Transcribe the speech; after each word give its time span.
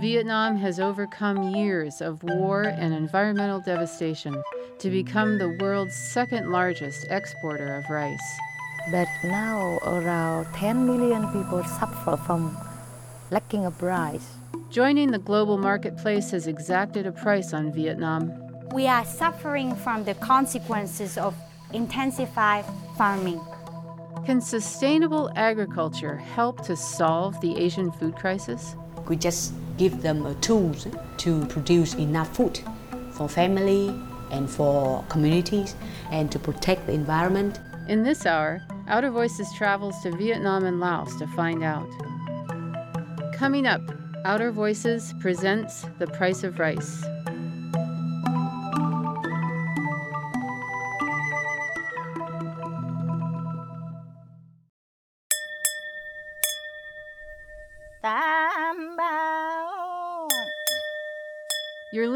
Vietnam 0.00 0.56
has 0.56 0.78
overcome 0.78 1.56
years 1.56 2.00
of 2.00 2.22
war 2.22 2.62
and 2.62 2.94
environmental 2.94 3.60
devastation 3.60 4.40
to 4.78 4.90
become 4.90 5.38
the 5.38 5.58
world's 5.60 5.96
second 5.96 6.52
largest 6.52 7.04
exporter 7.10 7.74
of 7.74 7.90
rice. 7.90 8.38
But 8.92 9.08
now 9.24 9.78
around 9.82 10.46
10 10.54 10.86
million 10.86 11.26
people 11.32 11.64
suffer 11.64 12.16
from 12.16 12.56
lacking 13.32 13.66
of 13.66 13.82
rice. 13.82 14.36
Joining 14.70 15.10
the 15.10 15.18
global 15.18 15.58
marketplace 15.58 16.30
has 16.30 16.46
exacted 16.46 17.04
a 17.04 17.12
price 17.12 17.52
on 17.52 17.72
Vietnam. 17.72 18.32
We 18.72 18.86
are 18.86 19.04
suffering 19.04 19.74
from 19.74 20.04
the 20.04 20.14
consequences 20.14 21.18
of 21.18 21.34
intensified 21.72 22.64
farming. 22.96 23.40
Can 24.24 24.40
sustainable 24.40 25.30
agriculture 25.36 26.16
help 26.16 26.62
to 26.66 26.76
solve 26.76 27.40
the 27.40 27.56
Asian 27.56 27.90
food 27.90 28.14
crisis? 28.16 28.76
We 29.08 29.16
just 29.16 29.54
give 29.78 30.02
them 30.02 30.38
tools 30.40 30.86
to 31.18 31.46
produce 31.46 31.94
enough 31.94 32.36
food 32.36 32.60
for 33.12 33.28
family 33.28 33.88
and 34.30 34.50
for 34.50 35.04
communities 35.08 35.74
and 36.10 36.30
to 36.30 36.38
protect 36.38 36.86
the 36.86 36.92
environment. 36.92 37.60
In 37.88 38.02
this 38.02 38.26
hour, 38.26 38.60
Outer 38.86 39.10
Voices 39.10 39.48
travels 39.56 40.00
to 40.02 40.10
Vietnam 40.16 40.64
and 40.64 40.78
Laos 40.80 41.16
to 41.18 41.26
find 41.28 41.62
out. 41.62 41.88
Coming 43.34 43.66
up, 43.66 43.80
Outer 44.24 44.52
Voices 44.52 45.14
presents 45.20 45.86
The 45.98 46.06
Price 46.08 46.44
of 46.44 46.58
Rice. 46.58 47.02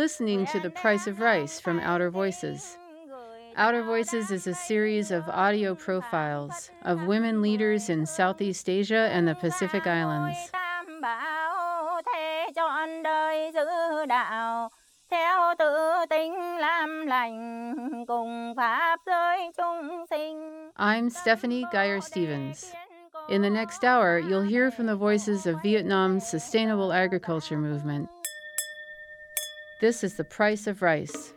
Listening 0.03 0.47
to 0.47 0.59
The 0.59 0.71
Price 0.71 1.07
of 1.07 1.21
Rice 1.21 1.61
from 1.61 1.79
Outer 1.79 2.11
Voices. 2.11 2.77
Outer 3.55 3.85
Voices 3.85 4.33
is 4.33 4.49
a 4.49 4.53
series 4.53 5.13
of 5.13 5.23
audio 5.29 5.77
profiles 5.77 6.73
of 6.83 7.07
women 7.07 7.41
leaders 7.41 7.89
in 7.89 8.05
Southeast 8.05 8.69
Asia 8.69 9.09
and 9.13 9.29
the 9.29 9.37
Pacific 9.37 9.87
Islands. 9.87 10.37
I'm 20.77 21.11
Stephanie 21.11 21.65
Guyer 21.73 22.03
Stevens. 22.03 22.73
In 23.29 23.41
the 23.41 23.51
next 23.51 23.85
hour, 23.85 24.19
you'll 24.19 24.43
hear 24.43 24.73
from 24.73 24.87
the 24.87 24.97
voices 24.97 25.47
of 25.47 25.63
Vietnam's 25.63 26.27
sustainable 26.27 26.93
agriculture 26.93 27.57
movement. 27.57 28.09
This 29.83 30.05
is 30.05 30.15
the 30.15 30.23
price 30.23 30.69
of 30.69 30.81
rice. 30.81 31.35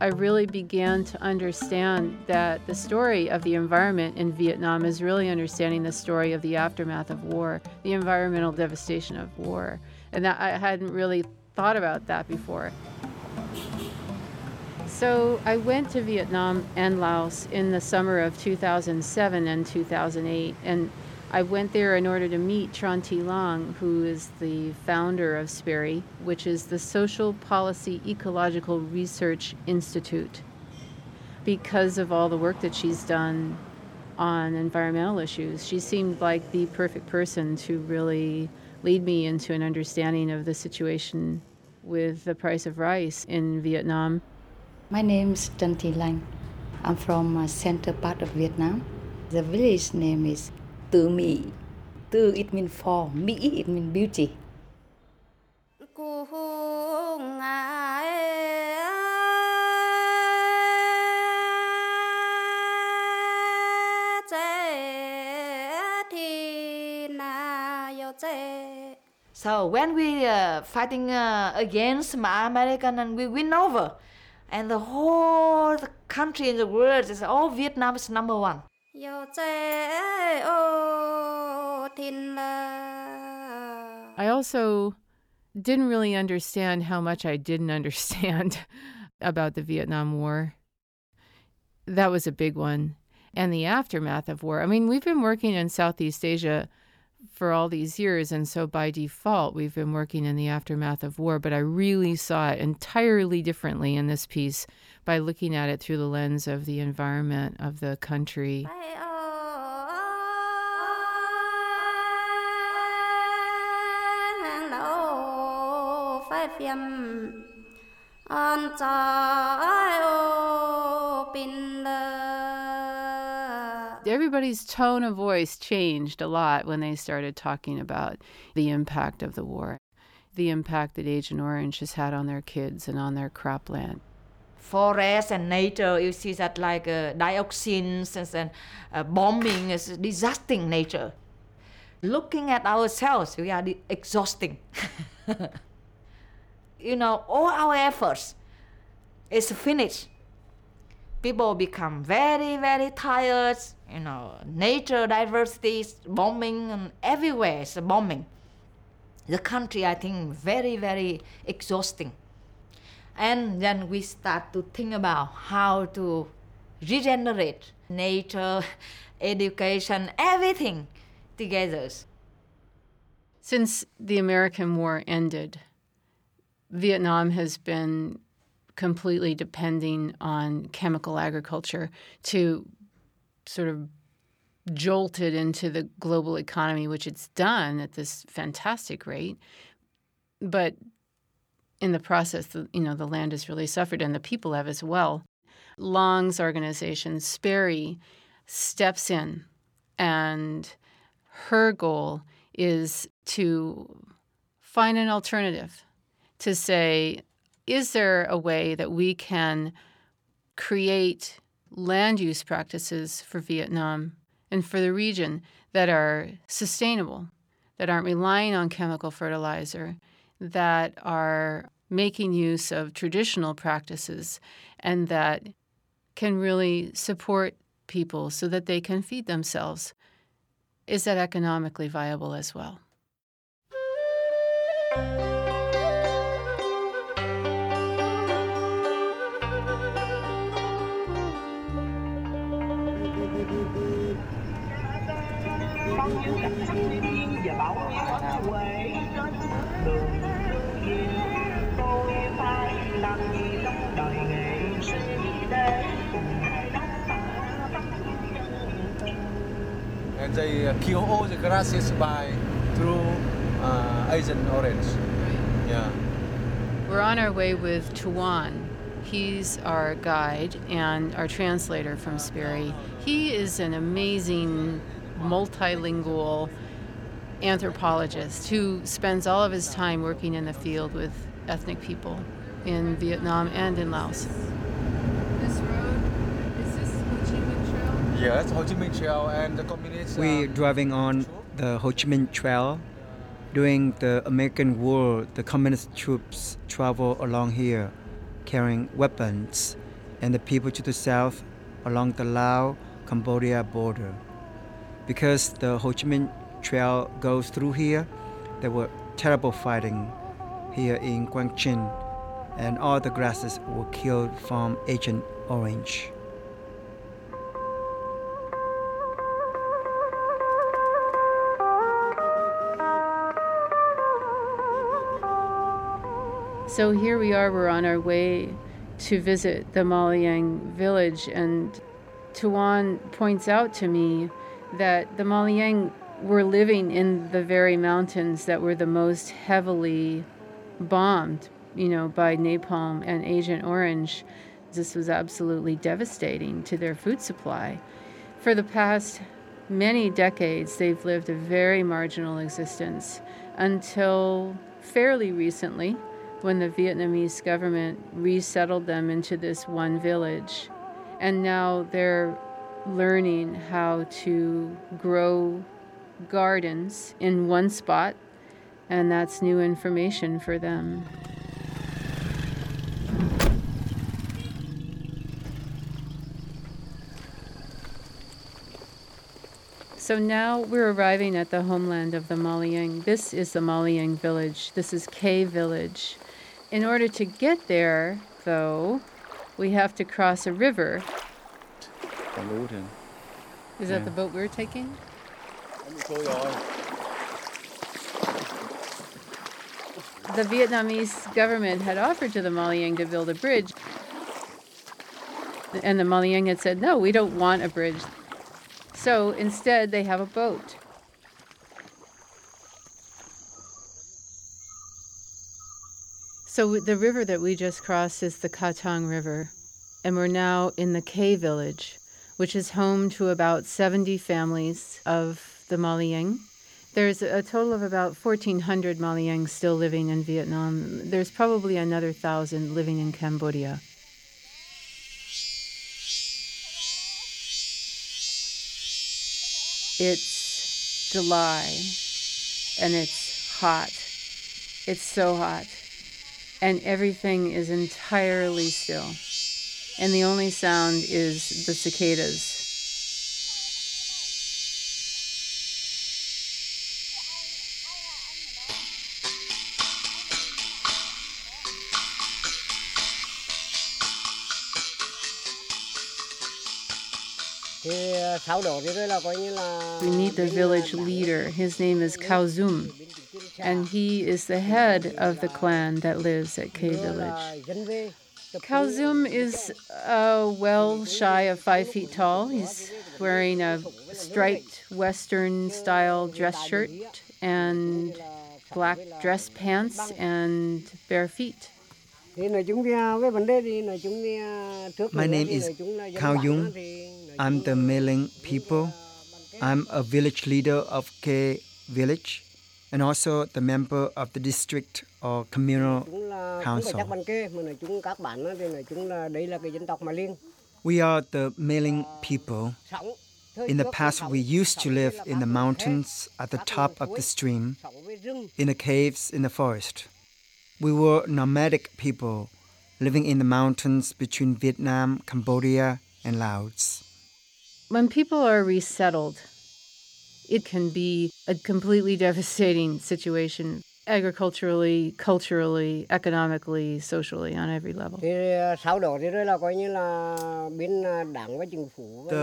I 0.00 0.06
really 0.08 0.46
began 0.46 1.04
to 1.04 1.22
understand 1.22 2.18
that 2.26 2.66
the 2.66 2.74
story 2.74 3.30
of 3.30 3.42
the 3.42 3.54
environment 3.54 4.18
in 4.18 4.32
Vietnam 4.32 4.84
is 4.84 5.00
really 5.00 5.28
understanding 5.28 5.84
the 5.84 5.92
story 5.92 6.32
of 6.32 6.42
the 6.42 6.56
aftermath 6.56 7.10
of 7.10 7.22
war, 7.22 7.62
the 7.84 7.92
environmental 7.92 8.50
devastation 8.50 9.16
of 9.16 9.38
war. 9.38 9.78
And 10.10 10.24
that 10.24 10.40
I 10.40 10.58
hadn't 10.58 10.92
really 10.92 11.24
thought 11.54 11.76
about 11.76 12.08
that 12.08 12.26
before. 12.26 12.72
So 14.96 15.38
I 15.44 15.58
went 15.58 15.90
to 15.90 16.00
Vietnam 16.00 16.66
and 16.74 16.98
Laos 16.98 17.48
in 17.52 17.70
the 17.70 17.82
summer 17.82 18.18
of 18.18 18.38
2007 18.38 19.46
and 19.46 19.66
2008 19.66 20.54
and 20.64 20.90
I 21.30 21.42
went 21.42 21.74
there 21.74 21.96
in 21.96 22.06
order 22.06 22.26
to 22.30 22.38
meet 22.38 22.72
Tran 22.72 23.04
Thi 23.04 23.16
Lanh, 23.16 23.74
who 23.74 24.04
is 24.04 24.30
the 24.40 24.72
founder 24.86 25.36
of 25.36 25.50
SPERI, 25.50 26.02
which 26.24 26.46
is 26.46 26.64
the 26.64 26.78
Social 26.78 27.34
Policy 27.34 28.00
Ecological 28.06 28.80
Research 28.80 29.54
Institute. 29.66 30.40
Because 31.44 31.98
of 31.98 32.10
all 32.10 32.30
the 32.30 32.38
work 32.38 32.60
that 32.60 32.74
she's 32.74 33.04
done 33.04 33.58
on 34.16 34.54
environmental 34.54 35.18
issues, 35.18 35.66
she 35.66 35.78
seemed 35.78 36.22
like 36.22 36.52
the 36.52 36.64
perfect 36.68 37.06
person 37.06 37.54
to 37.56 37.80
really 37.80 38.48
lead 38.82 39.04
me 39.04 39.26
into 39.26 39.52
an 39.52 39.62
understanding 39.62 40.30
of 40.30 40.46
the 40.46 40.54
situation 40.54 41.42
with 41.82 42.24
the 42.24 42.34
price 42.34 42.64
of 42.64 42.78
rice 42.78 43.26
in 43.26 43.60
Vietnam. 43.60 44.22
My 44.88 45.02
name 45.02 45.32
is 45.32 45.50
Tran 45.58 45.74
Thi 45.76 45.90
Lanh. 45.90 46.20
I'm 46.84 46.94
from 46.94 47.36
uh, 47.36 47.48
center 47.48 47.92
part 47.92 48.22
of 48.22 48.30
Vietnam. 48.38 48.84
The 49.30 49.42
village 49.42 49.92
name 49.94 50.26
is 50.26 50.50
từ 50.90 51.08
Mỹ. 51.08 51.42
Từ 52.10 52.32
it 52.36 52.54
means 52.54 52.70
for, 52.70 53.10
Mỹ 53.14 53.34
it 53.34 53.68
means 53.68 53.92
beauty. 53.92 54.30
So 69.32 69.66
when 69.66 69.94
we 69.94 70.26
uh, 70.26 70.62
fighting 70.62 71.10
uh, 71.10 71.52
against 71.56 72.14
American 72.14 73.00
and 73.00 73.16
we 73.16 73.26
win 73.26 73.52
over, 73.52 73.90
and 74.50 74.70
the 74.70 74.78
whole 74.78 75.76
country 76.08 76.48
in 76.48 76.56
the 76.56 76.66
world 76.66 77.10
is 77.10 77.22
all 77.22 77.46
oh, 77.46 77.50
Vietnam 77.50 77.96
is 77.96 78.08
number 78.08 78.36
one. 78.38 78.62
I 84.18 84.28
also 84.28 84.94
didn't 85.60 85.88
really 85.88 86.14
understand 86.14 86.84
how 86.84 87.00
much 87.00 87.26
I 87.26 87.36
didn't 87.36 87.70
understand 87.80 88.58
about 89.20 89.54
the 89.54 89.62
Vietnam 89.62 90.18
War. 90.18 90.54
That 91.86 92.10
was 92.10 92.26
a 92.26 92.32
big 92.32 92.56
one. 92.56 92.96
And 93.34 93.52
the 93.52 93.66
aftermath 93.66 94.30
of 94.30 94.42
war. 94.42 94.62
I 94.62 94.66
mean, 94.66 94.88
we've 94.88 95.04
been 95.04 95.20
working 95.20 95.52
in 95.52 95.68
Southeast 95.68 96.24
Asia 96.24 96.68
for 97.32 97.52
all 97.52 97.68
these 97.68 97.98
years, 97.98 98.32
and 98.32 98.48
so 98.48 98.66
by 98.66 98.90
default, 98.90 99.54
we've 99.54 99.74
been 99.74 99.92
working 99.92 100.24
in 100.24 100.36
the 100.36 100.48
aftermath 100.48 101.02
of 101.02 101.18
war. 101.18 101.38
But 101.38 101.52
I 101.52 101.58
really 101.58 102.16
saw 102.16 102.50
it 102.50 102.58
entirely 102.58 103.42
differently 103.42 103.96
in 103.96 104.06
this 104.06 104.26
piece 104.26 104.66
by 105.04 105.18
looking 105.18 105.54
at 105.54 105.68
it 105.68 105.80
through 105.80 105.98
the 105.98 106.08
lens 106.08 106.46
of 106.46 106.64
the 106.64 106.80
environment 106.80 107.56
of 107.58 107.80
the 107.80 107.96
country. 108.00 108.66
Everybody's 124.06 124.64
tone 124.64 125.02
of 125.02 125.16
voice 125.16 125.56
changed 125.56 126.22
a 126.22 126.28
lot 126.28 126.66
when 126.66 126.80
they 126.80 126.94
started 126.94 127.36
talking 127.36 127.80
about 127.80 128.18
the 128.54 128.70
impact 128.70 129.22
of 129.22 129.34
the 129.34 129.44
war, 129.44 129.78
the 130.34 130.50
impact 130.50 130.94
that 130.94 131.06
Agent 131.06 131.40
Orange 131.40 131.80
has 131.80 131.94
had 131.94 132.14
on 132.14 132.26
their 132.26 132.42
kids 132.42 132.88
and 132.88 132.98
on 132.98 133.14
their 133.14 133.30
cropland 133.30 134.00
forest 134.66 135.30
and 135.30 135.48
nature, 135.48 136.00
you 136.00 136.12
see 136.12 136.32
that 136.34 136.58
like 136.58 136.88
uh, 136.88 137.14
dioxins 137.14 138.34
and 138.34 138.50
uh, 138.92 139.02
bombing 139.04 139.70
is 139.70 139.96
disastrous 139.98 140.60
nature. 140.60 141.12
Looking 142.02 142.50
at 142.50 142.66
ourselves, 142.66 143.36
we 143.36 143.50
are 143.50 143.64
exhausting. 143.88 144.58
you 146.80 146.96
know, 146.96 147.24
all 147.28 147.48
our 147.48 147.74
efforts 147.74 148.34
is 149.30 149.50
finished. 149.52 150.08
People 151.22 151.54
become 151.54 152.04
very, 152.04 152.56
very 152.56 152.90
tired. 152.90 153.58
You 153.90 154.00
know, 154.00 154.34
nature 154.44 155.06
diversity 155.06 155.80
is 155.80 155.94
bombing 156.06 156.70
and 156.70 156.92
everywhere 157.02 157.62
is 157.62 157.74
bombing. 157.82 158.26
The 159.28 159.38
country, 159.38 159.84
I 159.84 159.94
think, 159.94 160.34
very, 160.34 160.76
very 160.76 161.20
exhausting 161.44 162.12
and 163.18 163.60
then 163.62 163.88
we 163.88 164.02
start 164.02 164.52
to 164.52 164.62
think 164.74 164.92
about 164.92 165.32
how 165.32 165.86
to 165.86 166.28
regenerate 166.86 167.72
nature 167.88 168.62
education 169.20 170.10
everything 170.18 170.86
together 171.38 171.88
since 173.40 173.84
the 173.98 174.18
american 174.18 174.76
war 174.76 175.02
ended 175.06 175.60
vietnam 176.70 177.30
has 177.30 177.56
been 177.56 178.18
completely 178.76 179.34
depending 179.34 180.14
on 180.20 180.66
chemical 180.66 181.18
agriculture 181.18 181.90
to 182.22 182.66
sort 183.46 183.68
of 183.68 183.88
jolted 184.72 185.34
into 185.34 185.70
the 185.70 185.84
global 186.00 186.36
economy, 186.36 186.88
which 186.88 187.06
it's 187.06 187.28
done 187.28 187.80
at 187.80 187.92
this 187.92 188.24
fantastic 188.28 189.06
rate. 189.06 189.38
But 190.40 190.74
in 191.80 191.92
the 191.92 192.00
process, 192.00 192.48
you 192.72 192.80
know, 192.80 192.94
the 192.94 193.06
land 193.06 193.32
has 193.32 193.48
really 193.48 193.66
suffered 193.66 194.02
and 194.02 194.14
the 194.14 194.20
people 194.20 194.54
have 194.54 194.68
as 194.68 194.82
well. 194.82 195.22
Long's 195.78 196.40
organization, 196.40 197.20
SPERI, 197.20 197.98
steps 198.46 199.10
in 199.10 199.44
and 199.98 200.74
her 201.28 201.72
goal 201.72 202.22
is 202.54 203.08
to 203.26 204.06
find 204.60 204.98
an 204.98 205.08
alternative 205.08 205.84
to 206.38 206.54
say, 206.54 207.20
is 207.66 207.92
there 207.92 208.24
a 208.26 208.38
way 208.38 208.74
that 208.74 208.92
we 208.92 209.14
can 209.14 209.72
create 210.56 211.38
land 211.70 212.20
use 212.20 212.42
practices 212.42 213.20
for 213.20 213.40
Vietnam 213.40 214.12
and 214.50 214.64
for 214.64 214.80
the 214.80 214.92
region 214.92 215.42
that 215.72 215.88
are 215.88 216.30
sustainable, 216.46 217.28
that 217.78 217.90
aren't 217.90 218.06
relying 218.06 218.54
on 218.54 218.68
chemical 218.68 219.10
fertilizer, 219.10 219.96
that 220.40 220.94
are 221.02 221.68
making 221.90 222.32
use 222.32 222.72
of 222.72 222.94
traditional 222.94 223.54
practices, 223.54 224.40
and 224.80 225.08
that 225.08 225.42
can 226.14 226.38
really 226.38 226.90
support 226.94 227.54
people 227.86 228.30
so 228.30 228.48
that 228.48 228.66
they 228.66 228.80
can 228.80 229.02
feed 229.02 229.26
themselves? 229.26 229.94
Is 230.86 231.04
that 231.04 231.18
economically 231.18 231.88
viable 231.88 232.32
as 232.34 232.54
well? 232.54 232.80
They 260.36 260.66
uh, 260.66 260.74
kill 260.82 261.02
all 261.02 261.24
the 261.24 261.36
grasses 261.36 261.90
by 261.92 262.30
through 262.74 263.00
uh, 263.62 264.10
Agent 264.10 264.46
Orange. 264.50 264.84
Yeah. 265.66 265.90
We're 266.90 267.00
on 267.00 267.18
our 267.18 267.32
way 267.32 267.54
with 267.54 267.94
Tuan. 267.94 268.68
He's 269.02 269.56
our 269.60 269.94
guide 269.94 270.54
and 270.68 271.14
our 271.14 271.26
translator 271.26 271.96
from 271.96 272.18
SPERI. 272.18 272.74
He 272.98 273.34
is 273.34 273.60
an 273.60 273.72
amazing 273.72 274.82
multilingual 275.20 276.50
anthropologist 277.40 278.48
who 278.48 278.84
spends 278.84 279.26
all 279.26 279.42
of 279.42 279.52
his 279.52 279.72
time 279.72 280.02
working 280.02 280.34
in 280.34 280.44
the 280.44 280.52
field 280.52 280.92
with 280.92 281.12
ethnic 281.48 281.80
people 281.80 282.20
in 282.66 282.94
Vietnam 282.96 283.48
and 283.54 283.78
in 283.78 283.90
Laos. 283.90 284.26
This 285.40 285.56
road, 285.60 286.02
is 286.60 286.76
this 286.76 286.92
Ho 286.92 287.16
Chi 287.24 287.40
Minh 287.40 287.70
Trail? 287.70 288.05
Yes, 288.18 288.50
Ho 288.52 288.64
Chi 288.64 288.72
Minh 288.72 288.96
Trail 288.98 289.28
and 289.28 289.58
the 289.58 289.64
community. 289.64 290.18
We're 290.18 290.46
driving 290.46 290.90
on 290.90 291.26
the 291.56 291.76
Ho 291.78 291.90
Chi 291.90 292.08
Minh 292.08 292.32
Trail. 292.32 292.80
During 293.52 293.92
the 293.98 294.22
American 294.24 294.80
War, 294.80 295.26
the 295.34 295.42
communist 295.42 295.94
troops 295.94 296.56
travel 296.66 297.18
along 297.20 297.52
here 297.52 297.92
carrying 298.46 298.88
weapons, 298.96 299.76
and 300.22 300.32
the 300.32 300.38
people 300.38 300.70
to 300.70 300.82
the 300.82 300.94
south 300.94 301.44
along 301.84 302.12
the 302.12 302.24
Lao 302.24 302.78
Cambodia 303.06 303.62
border. 303.62 304.14
Because 305.06 305.50
the 305.50 305.76
Ho 305.76 305.92
Chi 305.92 306.08
Minh 306.08 306.30
Trail 306.62 307.10
goes 307.20 307.50
through 307.50 307.72
here, 307.72 308.06
there 308.62 308.70
were 308.70 308.88
terrible 309.18 309.52
fighting 309.52 310.10
here 310.72 310.96
in 310.96 311.26
Quang 311.26 311.50
Trinh, 311.50 311.86
and 312.56 312.78
all 312.78 312.98
the 312.98 313.10
grasses 313.10 313.60
were 313.68 313.84
killed 313.92 314.36
from 314.40 314.78
Agent 314.88 315.22
Orange. 315.50 316.10
So 326.76 326.90
here 326.90 327.18
we 327.18 327.32
are, 327.32 327.50
we're 327.50 327.68
on 327.68 327.86
our 327.86 327.98
way 327.98 328.50
to 328.98 329.18
visit 329.18 329.72
the 329.72 329.80
Maliang 329.80 330.60
village, 330.74 331.26
and 331.26 331.72
Tuan 332.34 332.98
points 333.12 333.48
out 333.48 333.72
to 333.76 333.88
me 333.88 334.28
that 334.76 335.16
the 335.16 335.22
Maliang 335.22 335.90
were 336.20 336.44
living 336.44 336.90
in 336.90 337.32
the 337.32 337.42
very 337.42 337.78
mountains 337.78 338.44
that 338.44 338.60
were 338.60 338.74
the 338.74 338.84
most 338.84 339.30
heavily 339.30 340.22
bombed, 340.78 341.48
you 341.74 341.88
know, 341.88 342.08
by 342.08 342.36
napalm 342.36 343.02
and 343.06 343.24
Agent 343.24 343.64
Orange. 343.64 344.22
This 344.74 344.94
was 344.94 345.08
absolutely 345.08 345.76
devastating 345.76 346.62
to 346.64 346.76
their 346.76 346.94
food 346.94 347.22
supply. 347.22 347.80
For 348.38 348.54
the 348.54 348.62
past 348.62 349.22
many 349.70 350.10
decades, 350.10 350.76
they've 350.76 351.02
lived 351.06 351.30
a 351.30 351.34
very 351.34 351.82
marginal 351.82 352.36
existence 352.36 353.22
until 353.56 354.54
fairly 354.82 355.32
recently 355.32 355.96
when 356.42 356.58
the 356.58 356.68
Vietnamese 356.68 357.42
government 357.42 357.98
resettled 358.12 358.86
them 358.86 359.10
into 359.10 359.36
this 359.36 359.66
one 359.66 360.00
village. 360.00 360.68
And 361.20 361.42
now 361.42 361.86
they're 361.90 362.36
learning 362.86 363.54
how 363.54 364.06
to 364.22 364.76
grow 364.98 365.64
gardens 366.28 367.14
in 367.20 367.48
one 367.48 367.68
spot, 367.68 368.14
and 368.88 369.10
that's 369.10 369.42
new 369.42 369.60
information 369.60 370.38
for 370.38 370.58
them. 370.58 371.04
So 379.96 380.20
now 380.20 380.60
we're 380.60 380.92
arriving 380.92 381.34
at 381.34 381.50
the 381.50 381.62
homeland 381.62 382.14
of 382.14 382.28
the 382.28 382.36
Maliang. 382.36 383.04
This 383.04 383.34
is 383.34 383.52
the 383.52 383.58
Maliang 383.58 384.16
village. 384.16 384.70
This 384.74 384.92
is 384.92 385.08
K 385.08 385.42
village. 385.42 386.16
In 386.70 386.84
order 386.84 387.08
to 387.08 387.24
get 387.24 387.68
there, 387.68 388.20
though, 388.44 389.00
we 389.56 389.70
have 389.70 389.94
to 389.94 390.04
cross 390.04 390.46
a 390.46 390.52
river. 390.52 391.02
Is 393.78 393.88
that 393.88 394.04
the 394.04 394.10
boat 394.10 394.32
we're 394.32 394.48
taking? 394.48 394.96
The 400.34 400.42
Vietnamese 400.42 401.32
government 401.34 401.82
had 401.82 401.98
offered 401.98 402.32
to 402.32 402.42
the 402.42 402.50
Maliang 402.50 402.96
to 402.96 403.06
build 403.06 403.28
a 403.28 403.34
bridge. 403.34 403.72
And 405.82 406.00
the 406.00 406.04
Maliang 406.04 406.48
had 406.48 406.60
said, 406.60 406.80
no, 406.80 406.98
we 406.98 407.12
don't 407.12 407.38
want 407.38 407.62
a 407.62 407.68
bridge. 407.68 408.02
So 408.92 409.30
instead, 409.30 409.92
they 409.92 410.02
have 410.02 410.20
a 410.20 410.26
boat. 410.26 410.76
So 416.56 416.80
the 416.80 416.96
river 416.96 417.22
that 417.22 417.42
we 417.42 417.54
just 417.54 417.82
crossed 417.82 418.22
is 418.22 418.38
the 418.38 418.48
Katang 418.48 419.10
River, 419.10 419.50
and 420.02 420.16
we're 420.16 420.26
now 420.26 420.72
in 420.78 420.94
the 420.94 421.02
K 421.02 421.36
village, 421.36 421.98
which 422.38 422.56
is 422.56 422.70
home 422.70 423.10
to 423.10 423.28
about 423.28 423.66
70 423.66 424.16
families 424.16 424.98
of 425.04 425.66
the 425.68 425.76
Maliang. 425.76 426.38
There's 426.94 427.20
a 427.20 427.42
total 427.42 427.74
of 427.74 427.82
about 427.82 428.16
1,400 428.16 428.96
Maliang 428.96 429.46
still 429.50 429.74
living 429.74 430.08
in 430.08 430.22
Vietnam. 430.22 431.10
There's 431.10 431.30
probably 431.30 431.76
another 431.76 432.14
thousand 432.14 432.74
living 432.74 433.00
in 433.00 433.12
Cambodia. 433.12 433.80
It's 439.98 441.10
July 441.12 441.66
and 442.80 442.94
it's 442.94 443.58
hot. 443.58 443.92
It's 444.86 445.02
so 445.02 445.36
hot 445.36 445.66
and 446.62 446.80
everything 446.82 447.52
is 447.52 447.70
entirely 447.70 448.66
still. 448.66 449.10
And 449.98 450.12
the 450.12 450.24
only 450.24 450.50
sound 450.50 451.04
is 451.08 451.66
the 451.66 451.74
cicadas. 451.74 452.54
We 470.02 470.10
meet 470.10 470.34
the 470.34 470.46
village 470.46 470.92
leader. 470.92 471.48
His 471.50 471.78
name 471.78 472.02
is 472.02 472.16
Khao 472.16 472.48
Zum 472.48 472.90
and 473.58 473.86
he 473.86 474.26
is 474.26 474.46
the 474.46 474.60
head 474.60 475.14
of 475.18 475.40
the 475.40 475.48
clan 475.48 475.96
that 475.96 476.18
lives 476.18 476.58
at 476.58 476.72
K 476.74 476.90
Village. 476.90 477.64
Kalzum 478.62 479.28
is 479.28 479.72
uh, 480.06 480.54
well 480.58 481.04
shy 481.04 481.42
of 481.42 481.60
five 481.60 481.88
feet 481.88 482.12
tall. 482.12 482.48
He's 482.48 482.90
wearing 483.18 483.60
a 483.60 483.80
striped 484.12 484.84
Western 484.90 485.70
style 485.70 486.28
dress 486.28 486.66
shirt 486.66 486.90
and 487.42 488.16
black 488.72 488.98
dress 489.20 489.50
pants 489.50 490.10
and 490.12 490.88
bare 491.08 491.28
feet. 491.28 491.70
My 492.36 492.48
name 495.26 495.48
is 495.48 495.70
Kao 496.16 496.34
Yung. 496.34 496.72
I'm 497.38 497.62
the 497.62 497.72
Maliang 497.72 498.30
people. 498.42 498.92
I'm 499.60 499.86
a 499.90 500.02
village 500.02 500.46
leader 500.46 500.84
of 500.88 501.10
K 501.20 501.60
village 501.88 502.45
and 502.92 503.02
also 503.02 503.44
the 503.44 503.60
member 503.60 504.10
of 504.16 504.32
the 504.32 504.40
district 504.40 505.04
or 505.22 505.44
communal 505.50 506.02
council. 506.62 506.98
We 510.84 511.00
are 511.00 511.20
the 511.22 511.52
Maliang 511.58 512.06
people. 512.22 512.74
In 513.66 513.78
the 513.78 513.86
past, 513.86 514.22
we 514.28 514.38
used 514.38 514.80
to 514.80 514.90
live 514.90 515.18
in 515.24 515.40
the 515.40 515.46
mountains 515.46 516.28
at 516.38 516.50
the 516.50 516.58
top 516.58 517.00
of 517.00 517.14
the 517.14 517.22
stream, 517.22 517.76
in 518.58 518.66
the 518.66 518.74
caves 518.74 519.30
in 519.30 519.42
the 519.42 519.48
forest. 519.48 520.08
We 520.78 520.92
were 520.92 521.24
nomadic 521.26 521.96
people 521.96 522.50
living 523.00 523.24
in 523.24 523.38
the 523.38 523.44
mountains 523.44 524.12
between 524.12 524.56
Vietnam, 524.56 525.22
Cambodia, 525.26 526.00
and 526.24 526.38
Laos. 526.38 527.02
When 527.88 528.08
people 528.08 528.38
are 528.38 528.62
resettled, 528.62 529.40
it 530.48 530.64
can 530.64 530.90
be 530.90 531.32
a 531.46 531.54
completely 531.54 532.16
devastating 532.16 532.98
situation 532.98 533.82
agriculturally, 534.06 535.14
culturally, 535.16 536.06
economically, 536.10 537.00
socially, 537.00 537.56
on 537.56 537.68
every 537.68 537.92
level. 537.92 538.18
The 538.20 538.78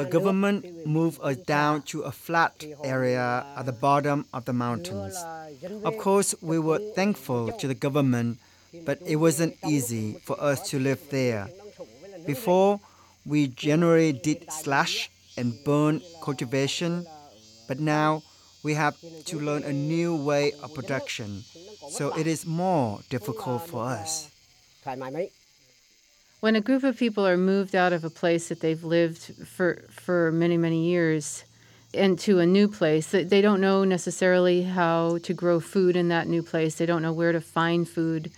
government 0.10 0.86
moved 0.86 1.20
us 1.24 1.38
down 1.38 1.82
to 1.84 2.02
a 2.02 2.12
flat 2.12 2.66
area 2.84 3.46
at 3.56 3.66
the 3.66 3.72
bottom 3.72 4.26
of 4.34 4.44
the 4.46 4.54
mountains. 4.54 5.16
Of 5.84 5.98
course, 5.98 6.36
we 6.42 6.60
were 6.60 6.80
thankful 6.96 7.52
to 7.54 7.68
the 7.68 7.76
government, 7.76 8.40
but 8.86 9.00
it 9.06 9.16
wasn't 9.16 9.56
easy 9.66 10.20
for 10.26 10.40
us 10.42 10.70
to 10.72 10.80
live 10.80 11.00
there. 11.12 11.48
Before, 12.26 12.80
we 13.26 13.48
generally 13.48 14.12
did 14.12 14.52
slash 14.52 15.10
and 15.38 15.54
burn 15.64 16.02
cultivation, 16.22 17.06
but 17.68 17.80
now 17.80 18.24
we 18.64 18.74
have 18.76 18.96
to 19.26 19.40
learn 19.40 19.64
a 19.64 19.74
new 19.74 20.16
way 20.16 20.54
of 20.64 20.74
production, 20.74 21.44
so 21.90 22.18
it 22.18 22.28
is 22.28 22.46
more 22.46 23.02
difficult 23.10 23.68
for 23.68 23.84
us. 23.84 24.32
When 26.40 26.56
a 26.56 26.62
group 26.62 26.84
of 26.84 26.98
people 26.98 27.26
are 27.26 27.38
moved 27.38 27.76
out 27.76 27.94
of 27.94 28.04
a 28.04 28.10
place 28.10 28.50
that 28.50 28.60
they've 28.60 28.84
lived 28.84 29.48
for, 29.48 29.82
for 29.90 30.32
many, 30.32 30.58
many 30.58 30.86
years 30.86 31.44
into 31.94 32.40
a 32.40 32.46
new 32.46 32.68
place, 32.68 33.12
they 33.12 33.42
don't 33.42 33.62
know 33.62 33.84
necessarily 33.84 34.64
how 34.64 35.20
to 35.24 35.34
grow 35.34 35.60
food 35.60 35.96
in 35.96 36.10
that 36.10 36.28
new 36.28 36.44
place. 36.44 36.76
They 36.76 36.86
don't 36.86 37.02
know 37.02 37.14
where 37.14 37.32
to 37.32 37.40
find 37.40 37.88
food. 37.88 38.32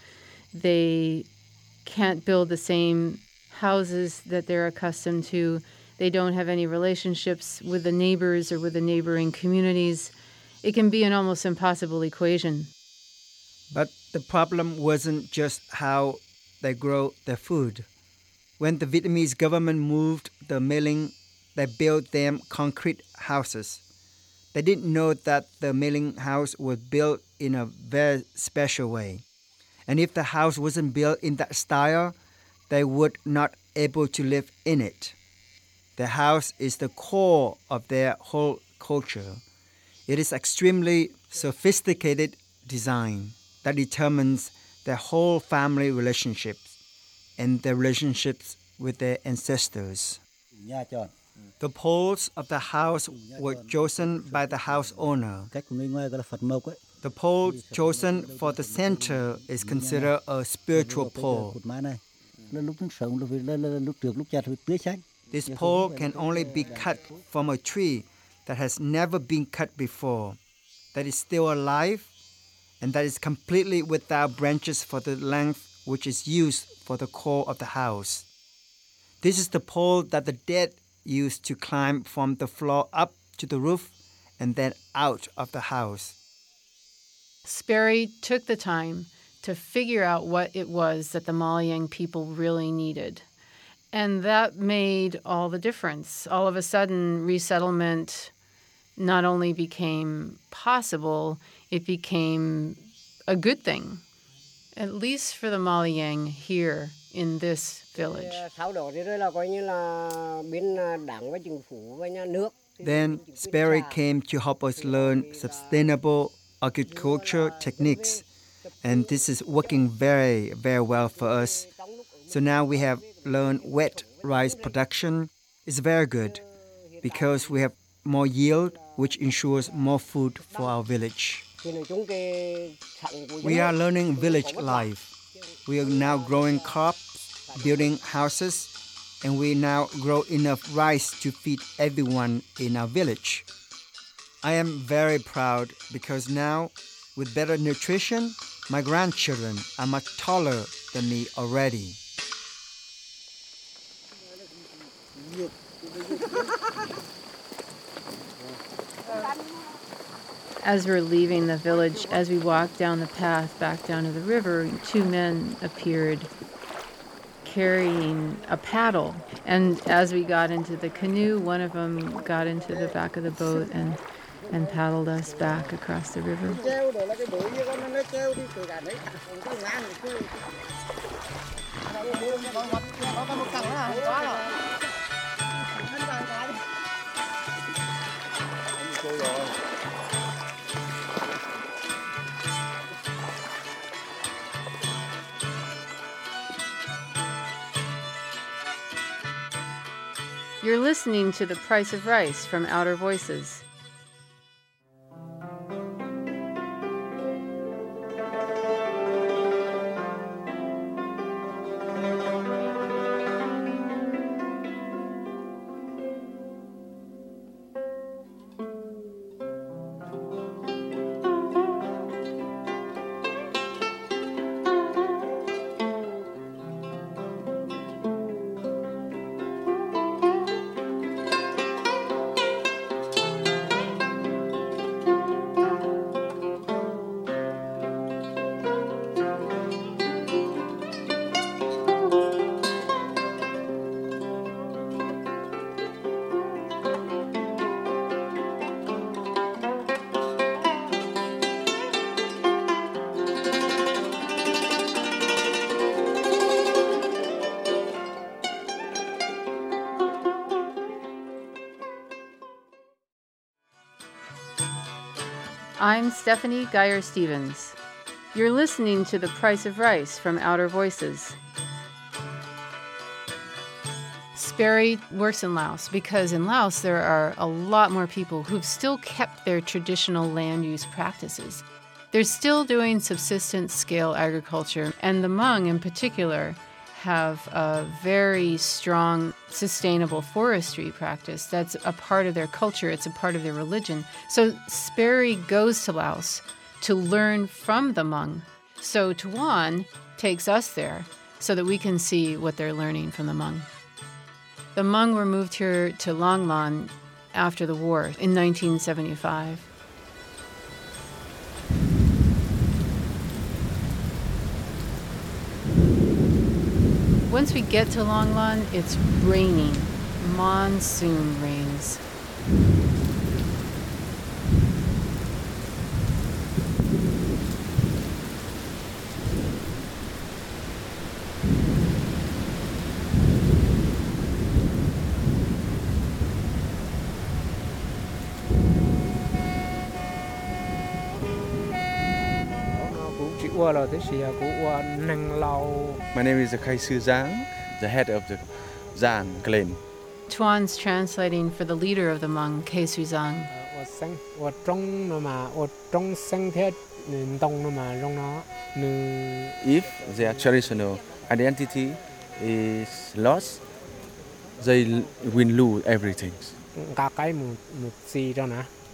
They 0.54 1.26
can't 1.86 2.26
build 2.26 2.50
the 2.50 2.58
same 2.58 3.20
houses 3.60 4.22
that 4.22 4.48
they're 4.48 4.68
accustomed 4.68 5.24
to. 5.26 5.62
They 5.98 6.10
don't 6.10 6.34
have 6.34 6.50
any 6.50 6.68
relationships 6.68 7.62
with 7.62 7.84
the 7.84 7.92
neighbors 7.92 8.52
or 8.52 8.60
with 8.60 8.74
the 8.74 8.82
neighboring 8.82 9.32
communities 9.32 10.12
it 10.66 10.74
can 10.74 10.90
be 10.90 11.04
an 11.04 11.14
almost 11.14 11.46
impossible 11.46 12.02
equation. 12.02 12.66
But 13.72 13.90
the 14.14 14.20
problem 14.20 14.80
wasn't 14.80 15.30
just 15.30 15.62
how 15.70 16.16
they 16.64 16.74
grow 16.74 17.14
their 17.26 17.38
food. 17.38 17.86
When 18.58 18.80
the 18.80 18.88
Vietnamese 18.88 19.38
government 19.38 19.80
moved 19.80 20.32
the 20.48 20.60
Maliang, 20.60 21.12
they 21.54 21.68
built 21.68 22.10
them 22.10 22.42
concrete 22.50 23.02
houses. 23.16 23.80
They 24.54 24.64
didn't 24.64 24.92
know 24.92 25.14
that 25.14 25.46
the 25.60 25.72
Maliang 25.72 26.18
house 26.18 26.58
was 26.58 26.78
built 26.78 27.22
in 27.40 27.54
a 27.54 27.66
very 27.66 28.24
special 28.34 28.90
way. 28.90 29.20
And 29.88 30.00
if 30.00 30.16
the 30.16 30.24
house 30.24 30.58
wasn't 30.58 30.96
built 30.96 31.20
in 31.22 31.36
that 31.36 31.56
style, 31.56 32.16
they 32.70 32.84
would 32.84 33.20
not 33.24 33.54
able 33.76 34.08
to 34.08 34.24
live 34.24 34.52
in 34.66 34.82
it. 34.82 35.14
The 35.98 36.08
house 36.08 36.54
is 36.60 36.78
the 36.78 36.90
core 36.90 37.58
of 37.70 37.88
their 37.88 38.18
whole 38.20 38.60
culture. 38.80 39.36
It 40.08 40.20
is 40.20 40.34
extremely 40.34 41.12
sophisticated 41.30 42.36
design 42.68 43.32
that 43.64 43.76
determines 43.76 44.52
their 44.86 44.98
whole 44.98 45.40
family 45.40 45.92
relationships 45.92 46.78
and 47.38 47.62
their 47.62 47.76
relationships 47.76 48.58
with 48.78 48.98
their 48.98 49.18
ancestors. 49.26 50.20
The 51.60 51.70
poles 51.70 52.30
of 52.36 52.48
the 52.50 52.60
house 52.60 53.10
were 53.40 53.56
chosen 53.68 54.22
by 54.32 54.46
the 54.46 54.58
house 54.58 54.94
owner. 54.98 55.46
The 57.02 57.10
pole 57.10 57.54
chosen 57.72 58.24
for 58.40 58.52
the 58.52 58.64
center 58.64 59.38
is 59.48 59.64
considered 59.64 60.20
a 60.28 60.44
spiritual 60.44 61.10
pole. 61.10 61.62
This 65.32 65.50
pole 65.50 65.90
can 65.90 66.14
only 66.16 66.44
be 66.44 66.64
cut 66.64 67.00
from 67.30 67.50
a 67.50 67.58
tree 67.58 68.06
that 68.46 68.58
has 68.58 68.80
never 68.80 69.20
been 69.20 69.46
cut 69.46 69.76
before, 69.76 70.38
that 70.94 71.06
is 71.06 71.18
still 71.18 71.52
alive, 71.52 72.08
and 72.82 72.94
that 72.94 73.06
is 73.06 73.18
completely 73.18 73.82
without 73.82 74.38
branches 74.38 74.84
for 74.84 75.00
the 75.00 75.16
length 75.16 75.82
which 75.86 76.08
is 76.08 76.28
used 76.28 76.66
for 76.84 76.98
the 76.98 77.08
core 77.08 77.48
of 77.48 77.58
the 77.58 77.66
house. 77.66 78.26
This 79.22 79.40
is 79.40 79.50
the 79.50 79.60
pole 79.60 80.04
that 80.04 80.26
the 80.26 80.34
dead 80.34 80.74
used 81.04 81.44
to 81.46 81.56
climb 81.56 82.04
from 82.04 82.36
the 82.36 82.48
floor 82.48 82.88
up 82.94 83.14
to 83.38 83.46
the 83.46 83.60
roof 83.60 83.92
and 84.40 84.56
then 84.56 84.74
out 84.94 85.28
of 85.38 85.52
the 85.52 85.62
house. 85.62 86.16
SPERI 87.46 88.10
took 88.22 88.46
the 88.48 88.56
time 88.56 89.06
to 89.44 89.54
figure 89.54 90.04
out 90.04 90.26
what 90.26 90.50
it 90.56 90.68
was 90.68 91.12
that 91.12 91.26
the 91.26 91.32
Maliang 91.32 91.90
people 91.90 92.26
really 92.26 92.72
needed. 92.72 93.22
And 93.96 94.24
that 94.24 94.58
made 94.58 95.22
all 95.24 95.48
the 95.48 95.58
difference. 95.58 96.28
All 96.28 96.48
of 96.48 96.58
a 96.58 96.62
sudden, 96.62 97.26
resettlement 97.26 98.32
not 98.98 99.24
only 99.24 99.54
became 99.54 100.38
possible, 100.52 101.40
it 101.72 101.86
became 101.86 102.76
a 103.26 103.38
good 103.38 103.64
thing, 103.64 104.00
at 104.76 104.94
least 104.94 105.38
for 105.38 105.50
the 105.50 105.60
Maliang 105.60 106.28
here 106.28 106.90
in 107.14 107.40
this 107.40 107.90
village. 107.96 108.36
Then 112.80 113.20
SPERI 113.34 113.82
came 113.90 114.22
to 114.24 114.40
help 114.40 114.62
us 114.66 114.84
learn 114.84 115.34
sustainable 115.34 116.34
agriculture 116.62 117.54
techniques, 117.62 118.26
and 118.84 119.08
this 119.08 119.30
is 119.30 119.42
working 119.46 119.88
very, 119.88 120.52
very 120.52 120.82
well 120.82 121.08
for 121.08 121.30
us. 121.30 121.66
So 122.28 122.42
now 122.42 122.66
we 122.66 122.80
have 122.80 123.02
learned 123.26 123.62
wet 123.64 124.04
rice 124.24 124.56
production. 124.56 125.30
is 125.66 125.80
very 125.80 126.06
good 126.06 126.40
because 127.02 127.50
we 127.50 127.62
have 127.62 127.74
more 128.04 128.28
yield 128.28 128.78
which 128.98 129.18
ensures 129.18 129.72
more 129.74 130.00
food 130.00 130.38
for 130.38 130.70
our 130.70 130.84
village. 130.84 131.44
We 133.44 133.60
are 133.60 133.74
learning 133.74 134.16
village 134.16 134.54
life. 134.56 135.02
We 135.68 135.80
are 135.80 135.86
now 135.86 136.18
growing 136.18 136.60
crops, 136.60 137.50
building 137.64 137.98
houses, 137.98 138.70
and 139.24 139.40
we 139.40 139.56
now 139.56 139.90
grow 140.02 140.22
enough 140.30 140.62
rice 140.76 141.20
to 141.22 141.32
feed 141.32 141.60
everyone 141.80 142.44
in 142.60 142.78
our 142.78 142.88
village. 142.88 143.44
I 144.44 144.54
am 144.54 144.78
very 144.78 145.18
proud 145.18 145.74
because 145.92 146.30
now, 146.30 146.70
with 147.18 147.34
better 147.34 147.58
nutrition, 147.58 148.30
my 148.70 148.82
grandchildren 148.84 149.58
are 149.80 149.88
much 149.88 150.18
taller 150.18 150.64
than 150.94 151.10
me 151.10 151.26
already. 151.38 151.96
as 160.66 160.88
we're 160.88 161.02
leaving 161.02 161.46
the 161.48 161.58
village, 161.58 162.08
as 162.08 162.30
we 162.30 162.40
walked 162.40 162.78
down 162.78 163.00
the 163.00 163.08
path 163.08 163.58
back 163.60 163.86
down 163.86 164.04
to 164.04 164.12
the 164.12 164.22
river, 164.22 164.70
two 164.84 165.06
men 165.06 165.56
appeared 165.62 166.20
carrying 167.44 168.36
a 168.50 168.58
paddle. 168.58 169.16
And 169.46 169.80
as 169.88 170.12
we 170.12 170.24
got 170.24 170.52
into 170.52 170.76
the 170.76 170.90
canoe, 170.90 171.40
one 171.40 171.62
of 171.62 171.72
them 171.72 172.22
got 172.24 172.48
into 172.48 172.76
the 172.76 172.88
back 172.88 173.16
of 173.16 173.24
the 173.24 173.32
boat 173.32 173.70
and, 173.72 173.98
and 174.52 174.68
paddled 174.68 175.08
us 175.08 175.34
back 175.36 175.72
across 175.72 176.16
the 176.16 176.22
river. 176.24 176.48
You're 200.66 200.80
listening 200.80 201.32
to 201.34 201.46
The 201.46 201.58
Price 201.58 201.94
of 201.94 202.08
Rice 202.08 202.48
from 202.48 202.66
Outer 202.66 202.96
Voices. 202.96 203.65
Stephanie 266.26 266.66
Guyer 266.66 267.04
Stevens. 267.04 267.76
You're 268.34 268.52
listening 268.52 269.06
to 269.06 269.20
The 269.20 269.28
Price 269.28 269.68
of 269.68 269.78
Rice 269.78 270.18
from 270.18 270.40
Outer 270.40 270.68
Voices. 270.68 271.36
SPERI 274.36 275.00
works 275.12 275.44
in 275.44 275.54
Laos 275.54 275.88
because 275.88 276.34
in 276.34 276.48
Laos 276.48 276.82
there 276.82 277.00
are 277.00 277.36
a 277.38 277.46
lot 277.46 277.92
more 277.92 278.08
people 278.08 278.42
who've 278.42 278.66
still 278.66 278.98
kept 278.98 279.46
their 279.46 279.62
traditional 279.62 280.28
land 280.28 280.66
use 280.66 280.88
practices. 280.88 281.64
They're 282.10 282.24
still 282.24 282.66
doing 282.66 283.00
subsistence 283.00 283.76
scale 283.76 284.16
agriculture, 284.16 284.94
and 285.04 285.24
the 285.24 285.28
Hmong 285.28 285.68
in 285.68 285.78
particular 285.78 286.56
have 287.06 287.48
a 287.54 287.86
very 288.02 288.58
strong 288.58 289.32
sustainable 289.50 290.24
forestry 290.24 290.90
practice 290.90 291.46
that's 291.46 291.76
a 291.86 291.94
part 291.94 292.26
of 292.26 292.34
their 292.34 292.48
culture, 292.48 292.90
it's 292.90 293.06
a 293.06 293.12
part 293.12 293.36
of 293.36 293.44
their 293.44 293.54
religion. 293.54 294.04
So 294.28 294.54
SPERI 294.68 295.36
goes 295.48 295.86
to 295.86 295.92
Laos 295.92 296.42
to 296.82 296.96
learn 296.96 297.46
from 297.46 297.94
the 297.94 298.02
Hmong. 298.02 298.42
So 298.82 299.14
Tuan 299.14 299.86
takes 300.18 300.48
us 300.48 300.74
there 300.74 301.06
so 301.38 301.54
that 301.54 301.66
we 301.66 301.78
can 301.78 302.00
see 302.00 302.38
what 302.38 302.58
they're 302.58 302.74
learning 302.74 303.12
from 303.12 303.28
the 303.28 303.34
Hmong. 303.34 303.60
The 304.74 304.82
Hmong 304.82 305.14
were 305.14 305.28
moved 305.28 305.54
here 305.54 305.92
to 305.92 306.12
Long 306.12 306.48
Lan 306.48 306.90
after 307.36 307.68
the 307.68 307.76
war 307.76 308.06
in 308.18 308.34
1975. 308.34 309.75
Once 317.36 317.54
we 317.54 317.60
get 317.60 317.92
to 317.92 318.02
Long 318.02 318.34
Lan, 318.34 318.66
it's 318.72 318.96
raining. 319.26 319.76
Monsoon 320.38 321.42
rains. 321.42 322.00
My 346.16 346.22
name 346.22 346.38
is 346.38 346.56
Kai 346.64 346.78
Su 346.78 346.98
Zhang, 346.98 347.46
the 347.82 347.90
head 347.90 348.10
of 348.10 348.26
the 348.30 348.40
Zhang 348.96 349.44
clan. 349.44 349.76
Chuan's 350.30 350.78
translating 350.78 351.52
for 351.52 351.66
the 351.66 351.76
leader 351.76 352.10
of 352.10 352.22
the 352.22 352.28
Hmong, 352.28 352.66
Kai 352.66 352.86
Su 352.86 353.02
Zhang. 353.02 353.46
If 359.66 360.16
their 360.16 360.34
traditional 360.36 361.00
identity 361.30 361.94
is 362.42 363.14
lost, 363.18 363.60
they 364.64 365.04
will 365.34 365.48
lose 365.50 365.84
everything. 365.86 366.32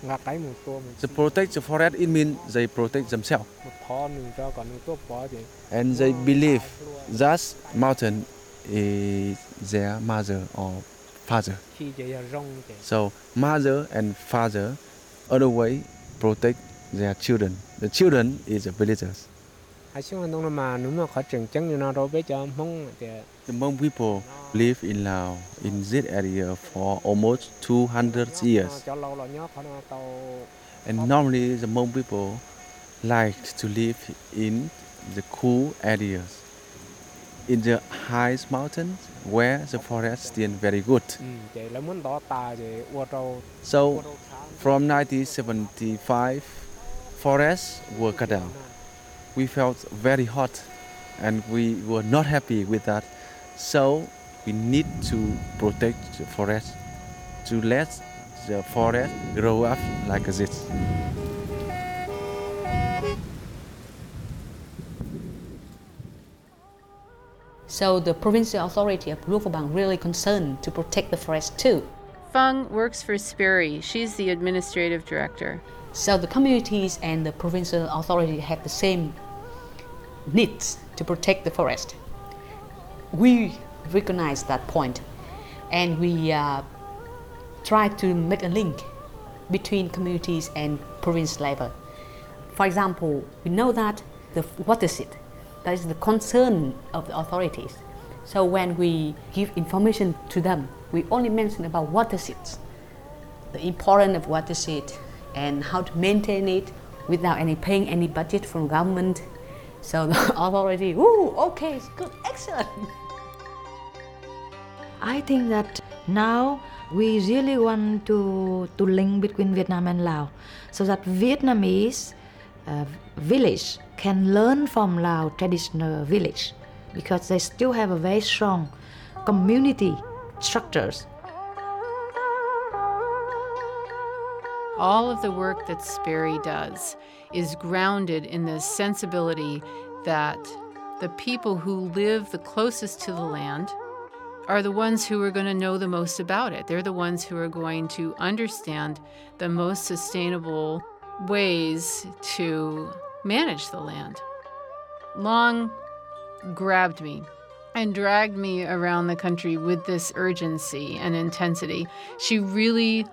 Gà 0.03 0.17
cái 0.17 0.39
một 0.39 0.49
một 0.49 0.53
gì 0.55 0.61
cho 0.65 0.71
nè, 0.71 0.77
gà 0.77 0.77
cái 0.77 0.79
một 0.79 0.79
tua 0.79 0.79
một 0.79 0.91
To 1.01 1.07
protect 1.15 1.53
the 1.53 1.61
forest, 1.61 1.93
it 1.99 2.09
means 2.09 2.37
they 2.53 2.67
protect 2.67 3.09
themselves. 3.09 3.45
một 3.65 3.71
thọ 3.87 4.07
nương 4.07 4.31
cho 4.37 4.51
còn 4.55 4.67
nương 4.69 4.79
tua 4.85 4.95
bỏ 5.09 5.27
thì 5.27 5.37
And 5.71 5.99
they 5.99 6.13
believe 6.25 6.63
that 7.19 7.41
mountain 7.75 8.21
is 8.69 9.37
their 9.71 10.01
mother 10.05 10.37
or 10.61 10.71
father. 11.27 11.55
khi 11.77 11.91
vậy 11.97 12.07
là 12.07 12.21
rong 12.31 12.61
thì 12.67 12.73
So 12.83 12.97
mother 13.35 13.85
and 13.91 14.15
father 14.29 14.71
always 15.29 15.79
protect 16.19 16.59
their 16.93 17.17
children. 17.19 17.51
The 17.81 17.87
children 17.87 18.37
is 18.45 18.65
the 18.65 18.71
villagers. 18.71 19.25
Hai 19.93 20.01
xuống 20.03 20.31
đông 20.31 20.55
mà 20.55 20.77
nếu 20.77 20.91
mà 20.91 21.07
khó 21.07 21.21
trường 21.21 21.47
chân 21.47 21.69
như 21.69 21.77
nó 21.77 21.91
rồi 21.91 22.07
bây 22.07 22.23
giờ 22.27 22.47
mong 22.57 22.87
thì 22.99 23.07
The 23.47 23.53
Hmong 23.53 23.77
people 23.77 24.21
live 24.53 24.79
in 24.81 25.03
Laos 25.03 25.37
in 25.63 25.83
this 25.91 26.05
area 26.05 26.45
for 26.73 26.99
almost 27.03 27.41
200 27.67 28.25
years. 28.43 28.71
cho 28.85 28.95
lâu 28.95 29.15
là 29.15 29.25
nhớ 29.25 29.47
khó 29.55 29.61
nó 29.61 29.81
tàu 29.89 30.23
And 30.85 30.99
normally 31.09 31.57
the 31.57 31.67
Hmong 31.67 31.91
people 31.93 32.37
like 33.03 33.37
to 33.61 33.67
live 33.75 33.97
in 34.31 34.67
the 35.15 35.21
cool 35.41 35.67
areas. 35.81 36.37
In 37.47 37.61
the 37.61 37.79
highest 38.09 38.51
mountains 38.51 38.97
where 39.31 39.59
the 39.71 39.77
forest 39.89 40.17
still 40.33 40.51
very 40.61 40.81
good. 40.87 41.01
ừ, 41.19 41.25
vậy 41.53 41.69
là 41.69 41.79
muốn 41.79 42.03
đỏ 42.03 42.19
tà 42.27 42.55
thì 42.55 42.81
qua 42.93 43.05
trâu 43.05 43.41
So 43.63 43.79
from 44.63 44.87
1975 44.87 46.39
forests 47.23 47.79
were 47.99 48.11
cut 48.17 48.29
down. 48.29 48.47
We 49.35 49.47
felt 49.47 49.77
very 49.91 50.25
hot 50.25 50.61
and 51.19 51.43
we 51.49 51.75
were 51.83 52.03
not 52.03 52.25
happy 52.25 52.65
with 52.65 52.85
that. 52.85 53.03
So 53.55 54.07
we 54.45 54.53
need 54.53 54.87
to 55.03 55.37
protect 55.59 56.17
the 56.17 56.25
forest 56.25 56.73
to 57.47 57.61
let 57.61 57.89
the 58.47 58.63
forest 58.63 59.13
grow 59.35 59.63
up 59.63 59.79
like 60.07 60.25
this. 60.25 60.67
So 67.67 67.99
the 67.99 68.13
provincial 68.13 68.65
authority 68.65 69.11
of 69.11 69.27
Luang 69.29 69.41
Prabang 69.41 69.73
really 69.73 69.97
concerned 69.97 70.61
to 70.63 70.71
protect 70.71 71.09
the 71.09 71.17
forest 71.17 71.57
too. 71.57 71.87
Feng 72.33 72.69
works 72.69 73.01
for 73.01 73.17
SPERI. 73.17 73.81
She's 73.81 74.15
the 74.15 74.29
administrative 74.29 75.05
director. 75.05 75.61
So 75.93 76.17
the 76.17 76.27
communities 76.27 76.99
and 77.03 77.25
the 77.25 77.33
provincial 77.33 77.87
authority 77.89 78.39
have 78.39 78.63
the 78.63 78.69
same 78.69 79.13
needs 80.31 80.77
to 80.95 81.03
protect 81.03 81.43
the 81.43 81.51
forest. 81.51 81.95
We 83.11 83.57
recognize 83.91 84.43
that 84.43 84.65
point 84.67 85.01
and 85.69 85.99
we 85.99 86.31
uh, 86.31 86.61
try 87.65 87.89
to 87.89 88.13
make 88.13 88.43
a 88.43 88.47
link 88.47 88.81
between 89.49 89.89
communities 89.89 90.49
and 90.55 90.79
province 91.01 91.41
level. 91.41 91.71
For 92.53 92.65
example, 92.65 93.25
we 93.43 93.51
know 93.51 93.73
that 93.73 94.01
the 94.33 94.45
water 94.65 94.87
seat, 94.87 95.17
that 95.63 95.73
is 95.73 95.87
the 95.87 95.95
concern 95.95 96.73
of 96.93 97.07
the 97.07 97.17
authorities. 97.17 97.77
So 98.23 98.45
when 98.45 98.77
we 98.77 99.13
give 99.33 99.51
information 99.57 100.15
to 100.29 100.39
them, 100.39 100.69
we 100.93 101.05
only 101.11 101.29
mention 101.29 101.65
about 101.65 101.89
water 101.89 102.17
seats, 102.17 102.59
the 103.51 103.65
importance 103.65 104.15
of 104.15 104.27
water 104.27 104.53
seat 104.53 104.97
and 105.35 105.63
how 105.63 105.81
to 105.81 105.97
maintain 105.97 106.47
it 106.47 106.71
without 107.07 107.39
any 107.39 107.55
paying 107.55 107.87
any 107.89 108.07
budget 108.07 108.45
from 108.45 108.67
government. 108.67 109.23
So 109.81 110.07
the 110.11 110.19
authority, 110.35 110.93
ooh, 110.93 111.33
okay, 111.51 111.75
it's 111.75 111.89
good, 111.89 112.11
excellent. 112.25 112.67
I 115.01 115.21
think 115.21 115.49
that 115.49 115.79
now 116.07 116.61
we 116.93 117.19
really 117.25 117.57
want 117.57 118.05
to 118.05 118.69
to 118.77 118.85
link 118.85 119.21
between 119.21 119.55
Vietnam 119.55 119.87
and 119.87 120.03
Laos 120.03 120.29
so 120.71 120.83
that 120.85 121.03
Vietnamese 121.05 122.13
uh, 122.67 122.85
village 123.17 123.79
can 123.97 124.33
learn 124.33 124.67
from 124.67 124.99
Lao 124.99 125.29
traditional 125.37 126.05
village 126.05 126.53
because 126.93 127.27
they 127.27 127.39
still 127.39 127.71
have 127.71 127.91
a 127.91 127.95
very 127.95 128.21
strong 128.21 128.69
community 129.25 129.95
structures. 130.39 131.05
All 134.81 135.11
of 135.11 135.21
the 135.21 135.29
work 135.29 135.67
that 135.67 135.83
SPERI 135.83 136.39
does 136.39 136.97
is 137.31 137.55
grounded 137.59 138.25
in 138.25 138.45
this 138.45 138.65
sensibility 138.65 139.61
that 140.05 140.39
the 140.99 141.09
people 141.19 141.55
who 141.55 141.81
live 141.89 142.31
the 142.31 142.39
closest 142.39 142.99
to 143.01 143.13
the 143.13 143.21
land 143.21 143.69
are 144.47 144.63
the 144.63 144.71
ones 144.71 145.05
who 145.05 145.21
are 145.21 145.29
going 145.29 145.45
to 145.45 145.53
know 145.53 145.77
the 145.77 145.87
most 145.87 146.19
about 146.19 146.51
it. 146.51 146.65
They're 146.65 146.81
the 146.81 146.91
ones 146.91 147.23
who 147.23 147.37
are 147.37 147.47
going 147.47 147.89
to 147.89 148.15
understand 148.17 148.99
the 149.37 149.49
most 149.49 149.83
sustainable 149.83 150.81
ways 151.27 152.07
to 152.37 152.91
manage 153.23 153.69
the 153.69 153.81
land. 153.81 154.19
Long 155.15 155.69
grabbed 156.55 157.01
me 157.01 157.21
and 157.75 157.93
dragged 157.93 158.35
me 158.35 158.65
around 158.65 159.05
the 159.05 159.15
country 159.15 159.57
with 159.57 159.85
this 159.85 160.11
urgency 160.15 160.97
and 160.97 161.13
intensity. 161.15 161.87
She 162.17 162.39
really 162.39 163.05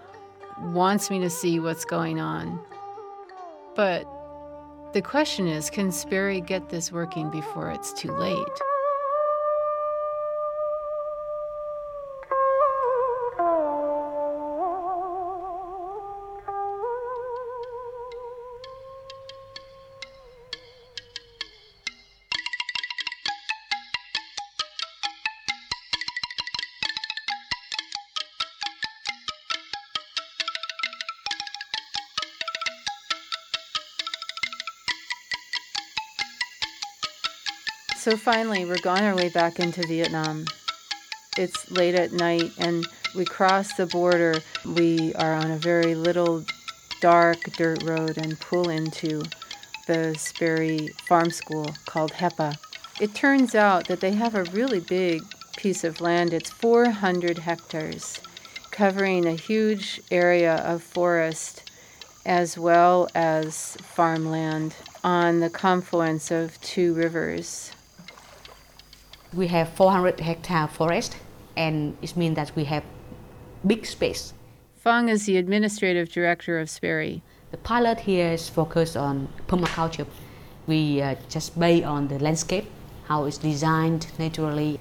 wants 0.60 1.10
me 1.10 1.20
to 1.20 1.30
see 1.30 1.60
what's 1.60 1.84
going 1.84 2.20
on. 2.20 2.60
But 3.74 4.06
the 4.92 5.02
question 5.02 5.46
is 5.46 5.70
can 5.70 5.90
SPERI 5.90 6.40
get 6.40 6.68
this 6.68 6.90
working 6.90 7.30
before 7.30 7.70
it's 7.70 7.92
too 7.92 8.12
late? 8.12 8.36
So 38.08 38.16
finally, 38.16 38.64
we're 38.64 38.78
on 38.90 39.04
our 39.04 39.14
way 39.14 39.28
back 39.28 39.60
into 39.60 39.86
Vietnam. 39.86 40.46
It's 41.36 41.70
late 41.70 41.94
at 41.94 42.10
night, 42.10 42.52
and 42.56 42.86
we 43.14 43.26
cross 43.26 43.74
the 43.74 43.84
border. 43.84 44.40
We 44.64 45.12
are 45.16 45.34
on 45.34 45.50
a 45.50 45.58
very 45.58 45.94
little 45.94 46.42
dark 47.02 47.38
dirt 47.58 47.82
road 47.82 48.16
and 48.16 48.40
pull 48.40 48.70
into 48.70 49.24
the 49.86 50.14
SPERI 50.16 50.88
Farm 51.06 51.30
School 51.30 51.66
called 51.84 52.12
HEPA. 52.12 52.56
It 52.98 53.14
turns 53.14 53.54
out 53.54 53.88
that 53.88 54.00
they 54.00 54.12
have 54.12 54.34
a 54.34 54.44
really 54.52 54.80
big 54.80 55.20
piece 55.58 55.84
of 55.84 56.00
land. 56.00 56.32
It's 56.32 56.48
400 56.48 57.36
hectares, 57.36 58.22
covering 58.70 59.26
a 59.26 59.34
huge 59.34 60.00
area 60.10 60.54
of 60.54 60.82
forest 60.82 61.70
as 62.24 62.56
well 62.56 63.10
as 63.14 63.76
farmland 63.82 64.76
on 65.04 65.40
the 65.40 65.50
confluence 65.50 66.30
of 66.30 66.58
two 66.62 66.94
rivers. 66.94 67.72
We 69.34 69.48
have 69.48 69.68
400 69.70 70.20
hectare 70.20 70.68
forest, 70.68 71.16
and 71.56 71.96
it 72.02 72.16
means 72.16 72.36
that 72.36 72.52
we 72.56 72.64
have 72.64 72.82
big 73.66 73.84
space. 73.86 74.32
Fung 74.76 75.08
is 75.08 75.26
the 75.26 75.36
administrative 75.36 76.10
director 76.10 76.58
of 76.58 76.70
SPERI. 76.70 77.20
The 77.50 77.58
pilot 77.58 78.00
here 78.00 78.32
is 78.32 78.48
focused 78.48 78.96
on 78.96 79.28
permaculture. 79.46 80.06
We 80.66 81.02
uh, 81.02 81.16
just 81.28 81.58
based 81.58 81.84
on 81.84 82.08
the 82.08 82.18
landscape, 82.18 82.66
how 83.06 83.24
it's 83.24 83.38
designed 83.38 84.06
naturally. 84.18 84.80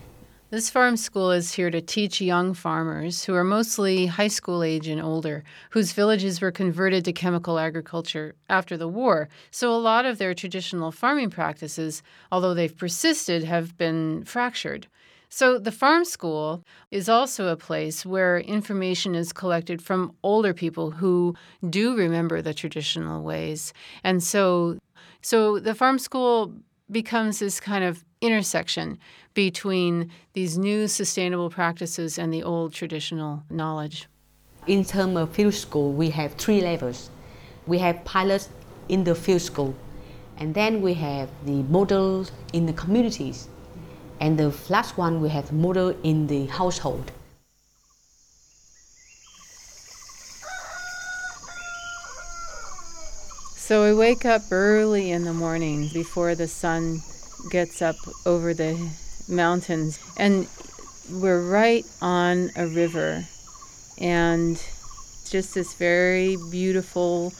This 0.49 0.69
farm 0.69 0.95
school 0.95 1.31
is 1.31 1.51
here 1.51 1.69
to 1.69 1.81
teach 1.81 2.21
young 2.21 2.53
farmers 2.53 3.25
who 3.25 3.33
are 3.35 3.43
mostly 3.43 4.05
high 4.05 4.29
school 4.29 4.63
age 4.63 4.87
and 4.87 5.01
older, 5.01 5.43
whose 5.71 5.91
villages 5.91 6.39
were 6.39 6.53
converted 6.53 7.03
to 7.03 7.11
chemical 7.11 7.59
agriculture 7.59 8.33
after 8.47 8.77
the 8.77 8.87
war. 8.87 9.27
So 9.51 9.75
a 9.75 9.75
lot 9.75 10.05
of 10.05 10.19
their 10.19 10.33
traditional 10.33 10.93
farming 10.93 11.31
practices, 11.31 12.01
although 12.31 12.53
they've 12.53 12.75
persisted, 12.75 13.43
have 13.43 13.77
been 13.77 14.23
fractured. 14.23 14.87
So 15.27 15.59
the 15.59 15.73
farm 15.73 16.05
school 16.05 16.63
is 16.91 17.09
also 17.09 17.49
a 17.49 17.57
place 17.57 18.05
where 18.05 18.39
information 18.39 19.15
is 19.15 19.33
collected 19.33 19.81
from 19.81 20.15
older 20.23 20.53
people 20.53 20.91
who 20.91 21.35
do 21.69 21.93
remember 21.97 22.41
the 22.41 22.53
traditional 22.53 23.21
ways. 23.21 23.73
And 24.01 24.23
so 24.23 24.77
so 25.21 25.59
the 25.59 25.75
farm 25.75 25.99
school 25.99 26.53
becomes 26.89 27.39
this 27.39 27.59
kind 27.59 27.83
of 27.83 28.05
intersection 28.21 28.97
between 29.33 30.11
these 30.33 30.57
new 30.57 30.87
sustainable 30.87 31.49
practices 31.49 32.17
and 32.17 32.33
the 32.33 32.43
old 32.43 32.73
traditional 32.73 33.43
knowledge. 33.49 34.07
In 34.65 34.83
terms 34.83 35.17
of 35.17 35.31
field 35.31 35.53
school, 35.53 35.93
we 35.93 36.09
have 36.09 36.33
three 36.33 36.61
levels. 36.61 37.09
We 37.65 37.79
have 37.79 38.03
pilots 38.03 38.49
in 38.89 39.03
the 39.03 39.15
field 39.15 39.41
school, 39.41 39.75
and 40.37 40.53
then 40.53 40.81
we 40.81 40.93
have 40.95 41.29
the 41.45 41.63
model 41.63 42.25
in 42.53 42.65
the 42.65 42.73
communities, 42.73 43.47
and 44.19 44.37
the 44.37 44.53
last 44.69 44.97
one 44.97 45.21
we 45.21 45.29
have 45.29 45.51
model 45.51 45.95
in 46.03 46.27
the 46.27 46.47
household. 46.47 47.11
So 53.55 53.83
we 53.83 53.93
wake 53.93 54.23
up 54.23 54.43
early 54.49 55.11
in 55.11 55.25
the 55.25 55.33
morning 55.33 55.89
before 55.93 56.35
the 56.35 56.47
sun 56.47 57.01
gets 57.49 57.81
up 57.81 57.95
over 58.25 58.53
the 58.53 58.77
mountains, 59.27 59.99
and 60.17 60.47
we're 61.11 61.41
right 61.41 61.85
on 62.01 62.49
a 62.55 62.67
river, 62.67 63.23
and 63.99 64.51
it's 64.51 65.29
just 65.31 65.53
this 65.53 65.73
very 65.73 66.37
beautiful, 66.51 67.33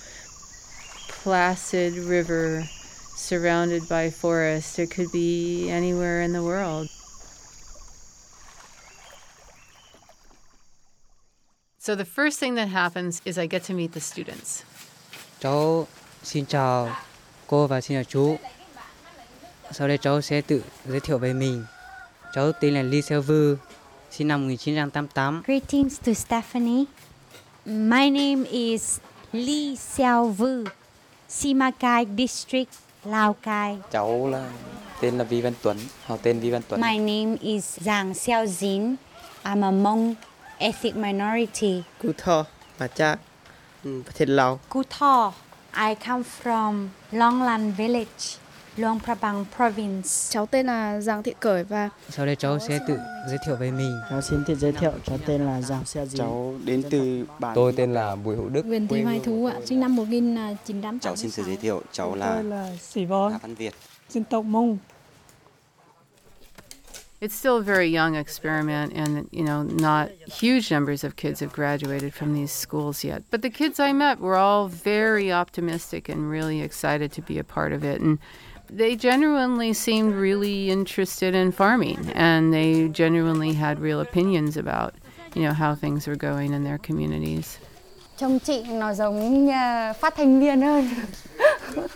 placid 1.08 1.94
river 1.94 2.64
surrounded 3.16 3.88
by 3.90 4.10
forest. 4.10 4.80
It 4.80 4.92
could 4.92 5.12
be 5.12 5.70
anywhere 5.70 6.22
in 6.22 6.34
the 6.34 6.44
world. 6.44 6.88
So 11.80 11.96
the 11.96 12.06
first 12.06 12.38
thing 12.40 12.56
that 12.56 12.68
happens 12.68 13.22
is 13.24 13.38
I 13.38 13.48
get 13.48 13.64
to 13.64 13.74
meet 13.74 13.94
the 13.94 14.02
students. 14.02 14.64
Cháu 15.40 15.88
xin 16.24 16.46
chào 16.46 16.96
cô 17.48 17.68
và 17.68 17.82
xin 17.82 17.98
chào 17.98 18.04
chú. 18.04 18.38
Sau 19.72 19.88
đây 19.88 19.98
cháu 19.98 20.22
sẽ 20.22 20.42
tự 20.42 20.64
giới 20.86 21.00
thiệu 21.00 21.18
về 21.18 21.34
mình. 21.34 21.66
Cháu 22.34 22.52
tên 22.52 22.74
là 22.74 22.82
Lee 22.82 23.02
Silver, 23.02 23.56
sinh 24.12 24.28
năm 24.28 24.42
1988. 24.42 25.44
Greetings 25.46 26.00
to 26.06 26.14
Stephanie. 26.14 26.84
My 27.66 28.10
name 28.10 28.44
is 28.52 29.00
Lee 29.32 29.76
Silver, 29.76 30.68
Simacai 31.30 32.06
District, 32.18 32.72
Lao 33.06 33.34
Cai. 33.34 33.78
Cháu 33.92 34.30
là 34.30 34.50
tên 35.02 35.18
là 35.18 35.24
Vi 35.24 35.42
Văn 35.42 35.54
Tuấn, 35.62 35.78
họ 36.06 36.18
tên 36.18 36.40
Vi 36.40 36.52
Văn 36.52 36.62
Tuấn. 36.68 36.82
My 36.82 36.98
name 36.98 37.38
is 37.42 37.80
Giang 37.82 38.14
Xiao 38.14 38.46
Jin. 38.46 38.96
I'm 39.44 39.64
a 39.64 39.72
Mong 39.72 40.16
ethnic 40.58 40.96
minority. 40.96 41.84
Cú 42.04 42.12
Tho 42.18 42.46
bà 42.80 42.88
cha, 42.88 43.16
ừ, 43.84 44.02
thiệt 44.16 44.30
Lào. 44.30 44.60
Cú 44.70 44.84
Tho 44.90 45.34
I 45.74 45.96
come 46.08 46.24
from 46.44 46.90
Long 47.12 47.44
Longland 47.44 47.76
Village. 47.78 48.38
Luang 48.78 49.00
Prabang 49.00 49.46
Province. 49.56 50.10
Cháu 50.30 50.46
tên 50.46 50.66
là 50.66 51.02
Giang 51.02 51.24
Thị 51.24 51.34
Cởi 51.40 51.64
và 51.64 51.90
Sau 52.10 52.26
đây 52.26 52.36
cháu 52.36 52.60
sẽ 52.60 52.80
tự 52.88 52.98
giới 53.30 53.38
thiệu 53.46 53.56
về 53.56 53.72
mình. 53.72 54.00
Cháu 54.10 54.22
xin 54.22 54.44
tự 54.48 54.56
giới 54.56 54.72
thiệu, 54.72 54.92
cháu 55.06 55.18
tên 55.26 55.46
là 55.46 55.62
Giang 55.62 55.86
Xe 55.86 56.06
Dì. 56.06 56.18
Cháu 56.18 56.56
đến 56.66 56.84
từ 56.90 57.26
bản 57.40 57.56
Tôi 57.56 57.74
tên 57.78 57.94
là 57.94 58.16
Bùi 58.16 58.36
Hữu 58.36 58.50
Đức. 58.50 58.66
Nguyễn 58.66 58.88
Thị 58.88 59.02
Hoài 59.02 59.20
Thú 59.20 59.46
ạ, 59.46 59.56
sinh 59.66 59.80
năm 59.80 59.96
1986. 59.96 61.00
Cháu 61.00 61.16
xin 61.16 61.32
tự 61.32 61.44
giới 61.44 61.56
thiệu, 61.58 61.82
cháu 61.92 62.16
là 62.16 62.34
Tôi 62.34 62.44
là 62.44 62.72
Sĩ 62.80 63.06
Võ, 63.06 63.30
Văn 63.30 63.56
Việt. 63.56 63.74
dân 64.10 64.24
tộc 64.24 64.46
Mông. 64.46 64.78
It's 67.22 67.34
still 67.34 67.56
a 67.56 67.62
very 67.62 67.98
young 67.98 68.14
experiment, 68.16 68.94
and 68.94 69.28
you 69.32 69.44
know, 69.44 69.64
not 69.64 70.10
huge 70.42 70.72
numbers 70.72 71.04
of 71.04 71.16
kids 71.18 71.42
have 71.42 71.52
graduated 71.56 72.14
from 72.14 72.36
these 72.36 72.52
schools 72.52 73.06
yet. 73.06 73.22
But 73.32 73.42
the 73.42 73.50
kids 73.50 73.80
I 73.80 73.94
met 73.94 74.20
were 74.20 74.36
all 74.36 74.70
very 74.84 75.32
optimistic 75.32 76.10
and 76.10 76.32
really 76.32 76.62
excited 76.62 77.12
to 77.14 77.22
be 77.28 77.40
a 77.40 77.44
part 77.44 77.74
of 77.74 77.84
it, 77.84 78.02
and 78.02 78.18
they 78.70 78.96
genuinely 78.96 79.74
seemed 79.74 80.14
really 80.14 80.70
interested 80.70 81.36
in 81.36 81.52
farming, 81.52 82.12
and 82.14 82.54
they 82.54 82.88
genuinely 82.90 83.54
had 83.54 83.80
real 83.80 84.00
opinions 84.00 84.58
about, 84.58 84.94
you 85.36 85.44
know, 85.44 85.54
how 85.54 85.76
things 85.76 86.08
were 86.08 86.16
going 86.16 86.54
in 86.54 86.64
their 86.64 86.78
communities. 86.78 87.58
Trông 88.18 88.40
chị 88.40 88.64
nó 88.64 88.94
giống 88.94 89.46
như 89.46 89.52
phát 90.00 90.16
thanh 90.16 90.40
viên 90.40 90.62
hơn. 90.62 90.90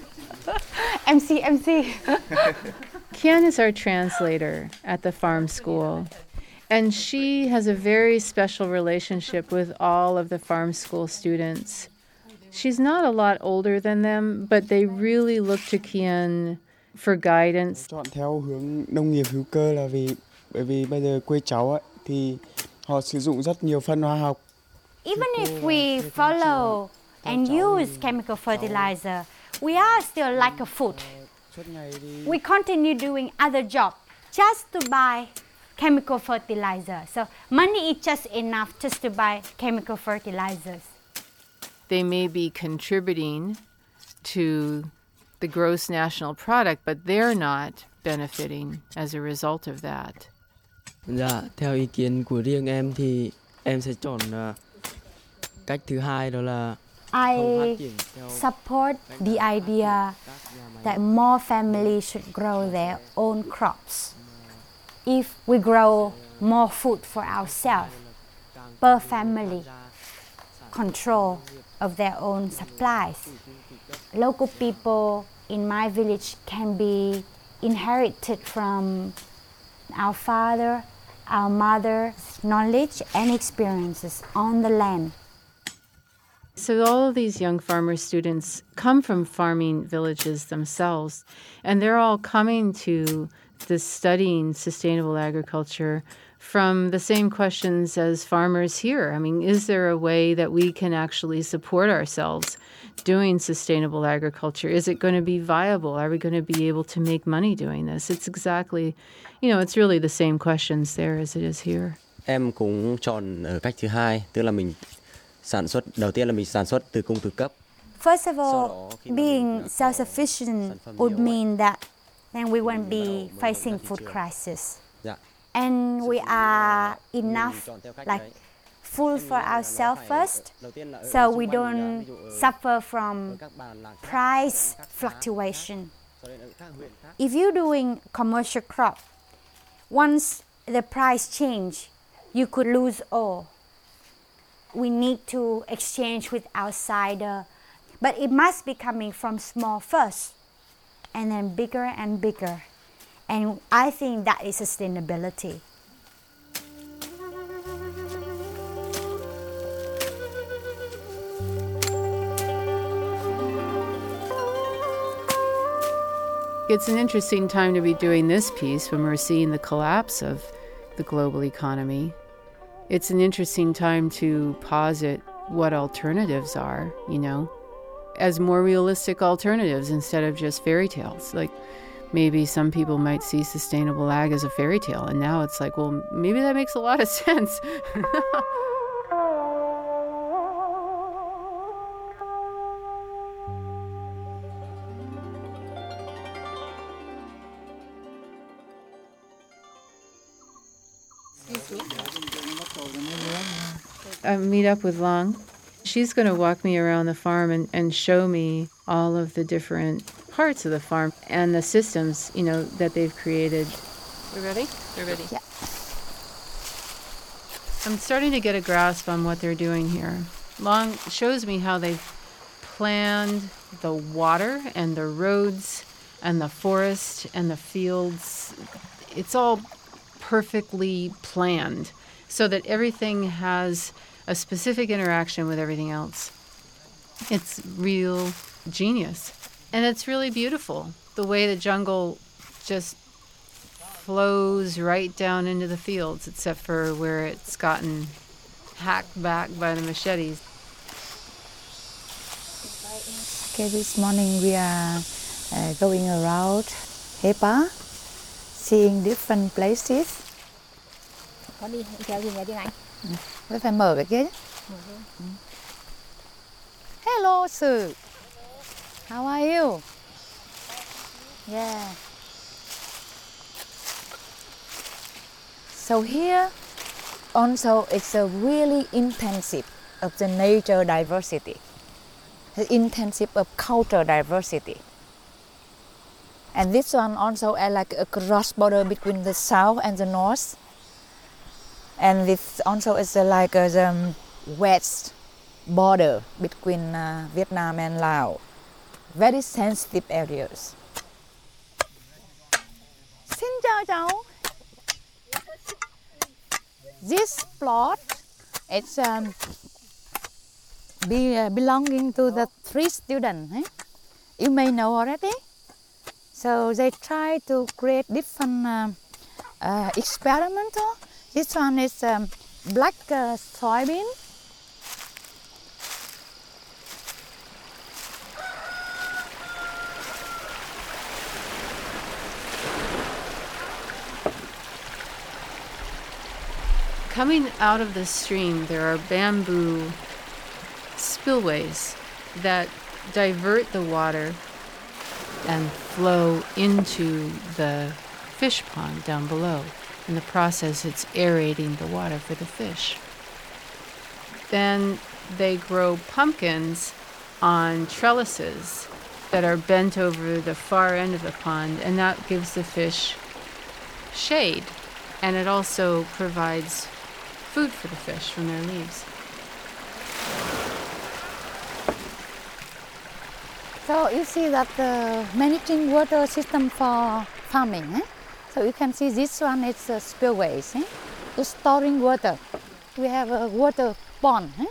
MC, 1.08 1.42
MC. 1.42 1.94
Kian 3.14 3.44
is 3.44 3.60
our 3.60 3.72
translator 3.72 4.70
at 4.84 5.02
the 5.02 5.12
farm 5.12 5.48
school, 5.48 6.08
and 6.70 6.94
she 6.94 7.48
has 7.48 7.68
a 7.68 7.74
very 7.74 8.20
special 8.20 8.70
relationship 8.70 9.52
with 9.52 9.74
all 9.80 10.18
of 10.18 10.30
the 10.30 10.40
farm 10.40 10.74
school 10.74 11.08
students. 11.08 11.90
She's 12.52 12.80
not 12.80 13.06
a 13.06 13.12
lot 13.12 13.38
older 13.40 13.80
than 13.80 14.02
them, 14.02 14.48
but 14.50 14.68
they 14.68 14.86
really 14.86 15.40
look 15.40 15.60
to 15.72 15.78
Kian 15.78 16.58
for 16.96 17.16
guidance. 17.16 17.88
Chọn 17.88 18.04
theo 18.12 18.40
hướng 18.40 18.86
nông 18.88 19.12
nghiệp 19.12 19.26
hữu 19.32 19.44
cơ 19.52 19.74
là 19.74 19.88
vì 19.88 20.16
bởi 20.54 20.64
vì 20.64 20.86
bây 20.86 21.02
giờ 21.02 21.20
quê 21.26 21.40
cháu 21.46 21.72
ấy, 21.72 21.82
thì 22.06 22.38
họ 22.88 23.02
sử 23.02 23.20
dụng 23.20 23.44
rất 23.44 23.64
nhiều 23.64 23.80
phân 23.80 24.02
hóa 24.02 24.16
học. 24.16 24.42
Even 25.04 25.28
if 25.38 25.64
we 25.64 26.02
follow 26.16 26.88
and 27.24 27.50
use 27.50 27.98
chemical 28.02 28.36
fertilizer, 28.46 29.24
we 29.62 29.76
are 29.76 30.06
still 30.12 30.32
like 30.32 30.58
a 30.60 30.66
food. 30.66 30.96
We 32.26 32.40
continue 32.40 32.94
doing 32.94 33.30
other 33.38 33.64
job 33.70 33.94
just 34.32 34.72
to 34.72 34.80
buy 34.90 35.28
chemical 35.78 36.20
fertilizer. 36.20 37.06
So 37.14 37.26
money 37.50 37.92
is 37.92 37.98
just 38.08 38.26
enough 38.26 38.70
just 38.80 39.02
to 39.02 39.10
buy 39.10 39.42
chemical 39.58 39.98
fertilizers. 39.98 40.91
They 41.92 42.04
may 42.04 42.30
be 42.30 42.50
contributing 42.50 43.58
to 44.24 44.84
the 45.42 45.48
gross 45.48 45.90
national 45.90 46.36
product, 46.36 46.86
but 46.86 47.06
they're 47.06 47.36
not 47.36 47.84
benefiting 48.02 48.82
as 48.96 49.14
a 49.14 49.20
result 49.20 49.68
of 49.68 49.82
that. 49.82 50.30
Dạ, 51.08 51.42
theo 51.58 51.74
ý 51.74 51.86
kiến 51.86 52.24
của 52.24 52.42
riêng 52.42 52.70
em 52.70 52.94
thì 52.94 53.32
em 53.64 53.82
sẽ 53.82 53.94
chọn 54.02 54.20
à, 54.32 54.54
cách 55.66 55.82
thứ 55.88 56.00
hai 56.00 56.32
đó 56.32 56.42
là 56.42 56.76
I 57.14 57.78
support 58.30 58.96
the 59.20 59.38
idea 59.56 60.14
that 60.84 61.00
more 61.00 61.40
families 61.48 62.04
should 62.04 62.34
grow 62.34 62.72
their 62.72 62.98
own 63.16 63.44
crops. 63.44 64.14
If 65.06 65.24
we 65.48 65.58
grow 65.58 66.12
more 66.40 66.70
food 66.82 67.00
for 67.14 67.24
ourselves, 67.24 67.94
per 68.82 69.00
family, 69.10 69.64
control 70.72 71.38
of 71.82 71.98
their 71.98 72.16
own 72.20 72.52
supplies, 72.52 73.30
local 74.14 74.48
people 74.48 75.26
in 75.50 75.68
my 75.68 75.90
village 75.90 76.36
can 76.46 76.78
be 76.78 77.26
inherited 77.62 78.40
from 78.40 79.14
our 79.98 80.14
father, 80.14 80.84
our 81.28 81.50
mother's 81.50 82.42
knowledge 82.44 83.02
and 83.14 83.32
experiences 83.32 84.24
on 84.36 84.62
the 84.62 84.70
land. 84.70 85.12
So, 86.56 86.84
all 86.84 87.10
of 87.10 87.16
these 87.16 87.42
young 87.42 87.60
farmer 87.60 87.96
students 87.96 88.62
come 88.76 89.02
from 89.02 89.26
farming 89.26 89.86
villages 89.86 90.46
themselves, 90.46 91.26
and 91.64 91.82
they're 91.82 91.98
all 91.98 92.18
coming 92.18 92.74
to 92.86 93.30
this 93.68 93.84
studying 93.84 94.54
sustainable 94.54 95.18
agriculture 95.18 96.04
from 96.42 96.90
the 96.90 97.00
same 97.00 97.30
questions 97.30 97.98
as 97.98 98.26
farmers 98.26 98.80
here. 98.80 99.14
I 99.16 99.20
mean, 99.20 99.44
is 99.44 99.68
there 99.68 99.90
a 99.90 99.98
way 99.98 100.34
that 100.34 100.52
we 100.52 100.74
can 100.74 100.92
actually 100.92 101.44
support 101.44 101.90
ourselves 101.90 102.58
doing 103.04 103.40
sustainable 103.40 104.06
agriculture? 104.06 104.68
Is 104.68 104.88
it 104.88 105.00
going 105.00 105.14
to 105.14 105.22
be 105.22 105.38
viable? 105.40 105.94
Are 105.94 106.10
we 106.10 106.18
going 106.18 106.34
to 106.34 106.42
be 106.42 106.68
able 106.68 106.84
to 106.86 107.00
make 107.00 107.28
money 107.28 107.56
doing 107.56 107.86
this? 107.86 108.10
It's 108.10 108.28
exactly, 108.28 108.96
you 109.40 109.50
know, 109.50 109.60
it's 109.60 109.78
really 109.78 110.00
the 110.00 110.10
same 110.10 110.40
questions 110.40 110.96
there 110.96 111.20
as 111.20 111.36
it 111.36 111.44
is 111.44 111.62
here. 111.62 111.96
Em 112.26 112.52
cũng 112.52 112.98
chọn 113.02 113.44
ở 113.44 113.60
cách 113.60 113.76
thứ 113.78 113.88
hai, 113.88 114.24
tức 114.34 114.42
là 114.42 114.52
mình 114.52 114.74
sản 115.44 115.68
xuất 115.68 115.84
đầu 115.98 116.12
tiên 116.12 116.28
là 116.28 116.34
mình 116.34 116.46
sản 116.46 116.66
xuất 116.66 116.92
từ 116.92 117.02
cung 117.02 117.20
từ 117.20 117.30
cấp. 117.30 117.52
First 118.04 118.34
of 118.34 118.38
all, 118.38 118.94
being 119.16 119.64
self-sufficient 119.68 120.76
would 120.98 121.20
mean 121.20 121.58
that 121.58 121.80
then 122.34 122.46
we 122.46 122.62
won't 122.62 122.90
be 122.90 123.30
facing 123.40 123.78
food 123.78 124.00
crisis. 124.12 124.78
Dạ. 125.04 125.16
And 125.54 126.06
we 126.08 126.20
are 126.20 126.98
enough 127.14 127.70
like 128.06 128.24
full 128.82 129.18
for 129.18 129.38
ourselves 129.38 130.02
first 130.08 130.52
so 131.04 131.30
we 131.30 131.46
don't 131.48 132.06
suffer 132.32 132.82
from 132.82 133.40
price 134.02 134.76
fluctuation. 134.90 135.92
If 137.18 137.34
you're 137.34 137.52
doing 137.52 138.02
commercial 138.14 138.62
crop, 138.62 139.00
once 139.90 140.44
the 140.66 140.82
price 140.82 141.28
change, 141.28 141.90
you 142.34 142.48
could 142.48 142.68
lose 142.68 143.02
all. 143.12 143.48
We 144.74 144.90
need 144.90 145.28
to 145.28 145.66
exchange 145.68 146.32
with 146.32 146.48
outsider, 146.56 147.46
but 148.00 148.18
it 148.18 148.32
must 148.32 148.66
be 148.66 148.74
coming 148.74 149.12
from 149.12 149.40
small 149.40 149.80
first 149.80 150.34
and 151.14 151.32
then 151.32 151.56
bigger 151.56 151.84
and 151.84 152.22
bigger. 152.22 152.64
And 153.32 153.62
I 153.72 153.92
think 153.92 154.26
that 154.26 154.44
is 154.44 154.60
sustainability. 154.60 155.62
It's 166.70 166.90
an 166.90 166.98
interesting 166.98 167.48
time 167.48 167.74
to 167.74 167.80
be 167.80 167.94
doing 167.94 168.28
this 168.28 168.52
piece 168.60 168.92
when 168.92 169.02
we're 169.02 169.16
seeing 169.16 169.52
the 169.52 169.60
collapse 169.60 170.22
of 170.22 170.44
the 170.98 171.04
global 171.04 171.46
economy. 171.46 172.14
It's 172.90 173.12
an 173.12 173.22
interesting 173.22 173.72
time 173.72 174.10
to 174.10 174.58
posit 174.60 175.22
what 175.48 175.72
alternatives 175.72 176.58
are, 176.58 176.94
you 177.08 177.20
know, 177.20 177.50
as 178.20 178.42
more 178.42 178.62
realistic 178.62 179.22
alternatives 179.22 179.90
instead 179.90 180.26
of 180.26 180.36
just 180.36 180.66
fairy 180.66 180.90
tales. 180.90 181.34
Like 181.34 181.52
maybe 182.14 182.46
some 182.46 182.72
people 182.72 182.98
might 182.98 183.24
see 183.24 183.44
sustainable 183.44 184.12
ag 184.12 184.32
as 184.32 184.44
a 184.44 184.50
fairy 184.50 184.80
tale, 184.80 185.06
and 185.06 185.20
now 185.20 185.42
it's 185.42 185.60
like, 185.60 185.78
well, 185.78 186.04
maybe 186.12 186.40
that 186.40 186.56
makes 186.56 186.76
a 186.76 186.80
lot 186.80 187.00
of 187.00 187.08
sense. 187.10 187.60
I 204.24 204.38
meet 204.38 204.66
up 204.66 204.84
with 204.84 205.00
Long. 205.00 205.36
She's 205.84 206.14
going 206.14 206.28
to 206.28 206.36
walk 206.36 206.64
me 206.64 206.78
around 206.78 207.08
the 207.08 207.16
farm 207.16 207.52
and, 207.52 207.68
and 207.74 207.94
show 207.94 208.28
me 208.28 208.70
all 208.88 209.18
of 209.18 209.34
the 209.34 209.44
different 209.44 210.04
parts 210.32 210.66
of 210.66 210.72
the 210.72 210.80
farm 210.80 211.14
and 211.28 211.54
the 211.54 211.62
systems, 211.62 212.32
you 212.34 212.44
know, 212.44 212.64
that 212.64 212.94
they've 212.94 213.16
created. 213.16 213.68
We're 214.34 214.42
ready? 214.42 214.68
We're 214.98 215.06
ready. 215.06 215.24
Yeah. 215.32 215.40
I'm 217.84 217.98
starting 217.98 218.32
to 218.32 218.40
get 218.40 218.56
a 218.56 218.62
grasp 218.62 219.10
on 219.10 219.24
what 219.24 219.42
they're 219.42 219.56
doing 219.56 219.90
here. 219.90 220.20
Long 220.60 220.98
shows 221.10 221.46
me 221.46 221.60
how 221.60 221.78
they've 221.78 222.02
planned 222.62 223.50
the 223.82 223.94
water 223.94 224.62
and 224.76 224.96
the 224.96 225.08
roads 225.08 225.84
and 226.22 226.40
the 226.40 226.50
forest 226.50 227.28
and 227.34 227.50
the 227.50 227.58
fields. 227.58 228.54
It's 229.16 229.36
all 229.36 229.62
perfectly 230.20 231.14
planned 231.24 231.92
so 232.28 232.48
that 232.48 232.66
everything 232.66 233.24
has 233.24 233.92
a 234.28 234.36
specific 234.36 234.90
interaction 234.90 235.48
with 235.48 235.60
everything 235.60 235.92
else. 235.92 236.32
It's 237.30 237.62
real 237.78 238.32
genius. 238.70 239.41
And 239.74 239.86
it's 239.86 240.08
really 240.08 240.30
beautiful 240.30 240.94
the 241.16 241.24
way 241.24 241.48
the 241.48 241.56
jungle 241.56 242.18
just 242.66 242.96
flows 244.06 244.78
right 244.80 245.16
down 245.16 245.48
into 245.48 245.68
the 245.68 245.78
fields, 245.78 246.28
except 246.28 246.60
for 246.60 246.94
where 246.94 247.26
it's 247.26 247.56
gotten 247.56 248.08
hacked 248.78 249.22
back 249.22 249.50
by 249.60 249.76
the 249.76 249.82
machetes. 249.82 250.42
Okay, 253.54 253.70
this 253.70 253.98
morning 253.98 254.42
we 254.42 254.56
are 254.56 255.00
uh, 255.54 255.74
going 255.80 256.10
around 256.10 256.66
Hepa, 257.22 257.70
seeing 257.70 259.04
different 259.04 259.54
places. 259.56 260.08
Có 261.62 261.68
đi 261.68 261.84
theo 262.04 262.22
gì 262.22 262.32
nghe 262.36 262.46
tiếng 262.46 262.56
Anh? 262.56 262.70
Với 263.50 263.60
phải 263.60 263.72
mở 263.72 263.94
cái 263.96 264.06
kia 264.06 264.24
chứ. 264.24 264.76
Hello, 267.06 267.48
sir. 267.48 267.92
How 269.12 269.26
are 269.28 269.44
you? 269.44 269.84
Yeah. 271.46 271.84
So 275.76 276.02
here 276.02 276.48
also 277.36 277.88
it's 277.92 278.16
a 278.16 278.26
really 278.26 278.88
intensive 278.94 279.68
of 280.02 280.18
the 280.18 280.30
nature 280.30 280.86
diversity, 280.86 281.58
the 282.56 282.74
intensive 282.74 283.36
of 283.36 283.52
culture 283.58 284.06
diversity. 284.06 284.78
And 286.56 286.74
this 286.74 286.94
one 286.94 287.18
also 287.18 287.60
like 287.60 287.94
a 288.00 288.06
cross 288.06 288.54
border 288.54 288.86
between 288.86 289.24
the 289.24 289.34
south 289.34 289.82
and 289.84 289.98
the 289.98 290.06
north. 290.06 290.56
And 292.00 292.30
this 292.30 292.62
also 292.66 292.96
is 292.96 293.14
like 293.18 293.58
uh, 293.58 293.68
the 293.68 293.90
um, 293.90 294.16
west 294.58 295.14
border 295.68 296.24
between 296.40 296.96
uh, 296.96 297.28
Vietnam 297.36 297.78
and 297.78 297.98
Laos. 297.98 298.40
Very 299.16 299.42
sensitive 299.42 300.06
areas. 300.10 300.76
This 307.02 307.44
plot 307.60 308.00
it's 308.70 308.98
um, 308.98 309.34
be, 311.10 311.36
uh, 311.36 311.50
belonging 311.50 312.14
to 312.14 312.32
the 312.32 312.48
three 312.64 312.88
students. 312.88 313.54
eh? 313.54 313.64
You 314.40 314.50
may 314.50 314.72
know 314.72 314.96
already. 314.96 315.34
So 316.32 316.74
they 316.74 316.92
try 316.92 317.40
to 317.48 317.68
create 317.76 318.06
different 318.08 318.66
um, 318.66 318.96
uh, 319.62 319.90
experimental. 319.98 320.96
This 321.34 321.54
one 321.54 321.80
is 321.80 322.02
um, 322.02 322.30
black 322.72 322.96
uh, 323.10 323.36
soybean. 323.36 324.08
Coming 337.22 337.52
out 337.60 337.80
of 337.80 337.94
the 337.94 338.04
stream, 338.04 338.66
there 338.66 338.92
are 338.92 338.98
bamboo 339.08 339.92
spillways 340.98 341.96
that 342.38 342.68
divert 343.14 343.72
the 343.74 343.82
water 343.82 344.34
and 345.48 345.70
flow 345.70 346.42
into 346.58 347.30
the 347.58 347.94
fish 348.38 348.64
pond 348.64 349.04
down 349.04 349.28
below. 349.28 349.64
In 350.08 350.16
the 350.16 350.22
process, 350.22 350.84
it's 350.84 351.06
aerating 351.14 351.76
the 351.76 351.86
water 351.86 352.18
for 352.18 352.34
the 352.34 352.44
fish. 352.44 352.98
Then 354.50 354.98
they 355.38 355.58
grow 355.58 356.00
pumpkins 356.08 356.92
on 357.40 357.86
trellises 357.86 358.88
that 359.30 359.44
are 359.44 359.58
bent 359.58 359.96
over 359.96 360.42
the 360.42 360.56
far 360.56 360.96
end 360.96 361.14
of 361.14 361.22
the 361.22 361.34
pond, 361.34 361.82
and 361.84 362.00
that 362.00 362.28
gives 362.28 362.56
the 362.56 362.64
fish 362.64 363.16
shade. 364.12 364.64
And 365.22 365.36
it 365.36 365.46
also 365.46 366.06
provides 366.16 366.88
food 367.54 367.70
for 367.70 367.90
the 367.90 367.96
fish 367.98 368.32
from 368.32 368.48
their 368.48 368.64
leaves. 368.64 369.04
So 373.88 374.10
you 374.10 374.24
see 374.24 374.48
that 374.48 374.70
the 374.78 375.26
managing 375.36 375.92
water 375.92 376.26
system 376.28 376.70
for 376.70 377.28
farming. 377.50 377.88
Eh? 377.96 378.02
So 378.54 378.64
you 378.64 378.72
can 378.72 378.94
see 378.94 379.10
this 379.10 379.42
one 379.42 379.66
is 379.66 379.90
uh, 379.90 380.00
spillways. 380.00 380.76
Eh? 380.76 380.84
To 381.36 381.44
storing 381.44 382.00
water. 382.00 382.38
We 382.98 383.08
have 383.08 383.30
a 383.32 383.48
water 383.48 383.96
pond. 384.22 384.54
Eh? 384.58 384.66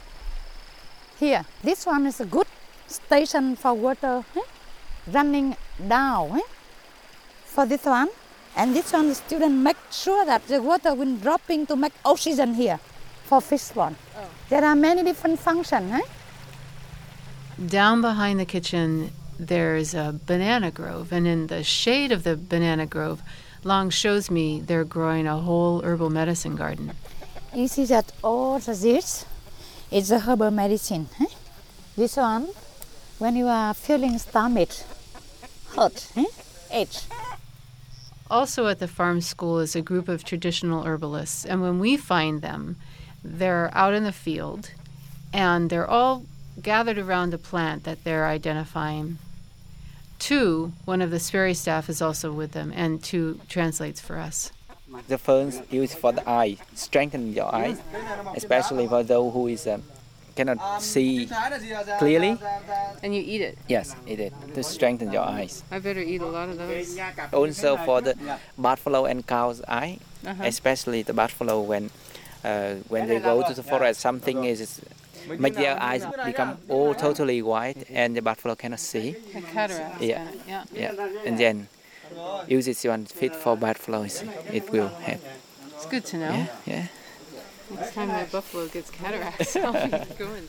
Here, 1.18 1.44
this 1.62 1.84
one 1.84 2.06
is 2.06 2.20
a 2.20 2.24
good 2.24 2.46
station 2.86 3.56
for 3.56 3.74
water 3.74 4.24
eh? 4.34 4.40
running 5.12 5.54
down 5.86 6.38
eh? 6.38 6.48
for 7.44 7.66
this 7.66 7.84
one. 7.84 8.08
And 8.60 8.76
this 8.76 8.92
one, 8.92 9.08
the 9.08 9.14
student 9.14 9.54
make 9.54 9.78
sure 9.90 10.26
that 10.26 10.46
the 10.46 10.60
water 10.60 10.92
will 10.92 11.16
dropping 11.16 11.64
to 11.68 11.76
make 11.76 11.94
oxygen 12.04 12.52
here 12.52 12.78
for 13.24 13.40
fish 13.40 13.70
pond. 13.70 13.96
There 14.50 14.62
are 14.62 14.76
many 14.76 15.02
different 15.02 15.40
functions. 15.40 15.90
Eh? 15.90 16.02
Down 17.66 18.02
behind 18.02 18.38
the 18.38 18.44
kitchen, 18.44 19.12
there's 19.38 19.94
a 19.94 20.14
banana 20.26 20.70
grove, 20.70 21.10
and 21.10 21.26
in 21.26 21.46
the 21.46 21.64
shade 21.64 22.12
of 22.12 22.22
the 22.22 22.36
banana 22.36 22.84
grove, 22.84 23.22
Lanh 23.64 23.90
shows 23.90 24.30
me 24.30 24.60
they're 24.60 24.84
growing 24.84 25.26
a 25.26 25.38
whole 25.38 25.80
herbal 25.80 26.10
medicine 26.10 26.54
garden. 26.54 26.92
You 27.54 27.66
see 27.66 27.86
that 27.86 28.12
all 28.22 28.58
the 28.58 28.74
this 28.74 29.24
is 29.90 30.10
a 30.10 30.18
herbal 30.18 30.50
medicine. 30.50 31.08
eh? 31.18 31.32
This 31.96 32.18
one, 32.18 32.48
when 33.18 33.36
you 33.36 33.46
are 33.46 33.72
feeling 33.72 34.18
stomach 34.18 34.68
hot, 35.70 36.12
eh? 36.14 36.26
itch. 36.82 36.98
Also 38.30 38.68
at 38.68 38.78
the 38.78 38.86
farm 38.86 39.20
school 39.20 39.58
is 39.58 39.74
a 39.74 39.82
group 39.82 40.08
of 40.08 40.22
traditional 40.22 40.84
herbalists, 40.84 41.44
and 41.44 41.60
when 41.60 41.80
we 41.80 41.96
find 41.96 42.42
them, 42.42 42.76
they're 43.24 43.70
out 43.74 43.92
in 43.92 44.04
the 44.04 44.12
field 44.12 44.70
and 45.32 45.68
they're 45.68 45.88
all 45.88 46.24
gathered 46.62 46.98
around 46.98 47.34
a 47.34 47.38
plant 47.38 47.84
that 47.84 48.02
they're 48.04 48.26
identifying. 48.26 49.18
Tu, 50.18 50.72
one 50.84 51.00
of 51.00 51.10
the 51.10 51.18
SPERI 51.18 51.54
staff 51.54 51.88
is 51.88 52.02
also 52.02 52.32
with 52.32 52.52
them, 52.52 52.72
and 52.74 53.02
Tu 53.02 53.40
translates 53.48 54.00
for 54.00 54.18
us. 54.18 54.52
The 55.08 55.18
ferns 55.18 55.62
used 55.70 55.96
for 55.98 56.12
the 56.12 56.28
eye, 56.28 56.56
strengthen 56.74 57.32
your 57.32 57.54
eyes, 57.54 57.80
especially 58.34 58.86
for 58.86 59.02
those 59.02 59.32
who 59.32 59.46
is 59.46 59.66
um, 59.66 59.82
cannot 60.40 60.60
see 60.82 61.28
clearly. 61.98 62.38
And 63.02 63.14
you 63.16 63.22
eat 63.32 63.40
it. 63.48 63.56
Yes, 63.68 63.96
eat 64.06 64.20
it 64.20 64.32
to 64.54 64.62
strengthen 64.62 65.08
your 65.12 65.22
eyes. 65.24 65.62
I 65.70 65.78
better 65.78 66.00
eat 66.12 66.20
a 66.22 66.32
lot 66.38 66.48
of 66.52 66.56
those. 66.58 66.98
Also 67.32 67.76
for 67.86 68.00
the 68.02 68.14
buffalo 68.58 69.00
and 69.10 69.18
cow's 69.26 69.60
eye, 69.82 69.98
Uh-huh. 70.26 70.44
especially 70.52 71.00
the 71.10 71.14
buffalo 71.22 71.54
when 71.70 71.84
uh, 72.44 72.74
when 72.92 73.02
they 73.08 73.18
go 73.32 73.36
to 73.48 73.52
the 73.54 73.62
forest, 73.72 74.00
something 74.00 74.44
is 74.44 74.60
make 75.44 75.54
their 75.54 75.76
eyes 75.90 76.04
become 76.30 76.50
all 76.68 76.92
totally 76.94 77.40
white 77.52 77.80
and 78.00 78.08
the 78.16 78.22
buffalo 78.30 78.54
cannot 78.62 78.80
see. 78.80 79.08
Like 79.34 79.46
cataracts, 79.54 80.02
Yeah, 80.12 80.24
yeah. 80.48 80.64
yeah, 80.82 80.92
and 81.26 81.34
then 81.38 81.56
use 82.56 82.64
this 82.70 82.84
one 82.84 83.04
fit 83.06 83.34
for 83.42 83.56
buffaloes. 83.56 84.24
It 84.58 84.64
will 84.72 84.90
help. 85.08 85.20
It's 85.76 85.86
good 85.92 86.04
to 86.12 86.16
know. 86.22 86.32
Yeah, 86.36 86.46
yeah. 86.72 86.86
Next 87.76 87.94
time 87.94 88.08
my 88.08 88.24
buffalo 88.24 88.72
gets 88.72 88.90
cataracts, 88.90 89.56
I'll 89.56 89.72
be 89.72 89.90
going. 90.18 90.48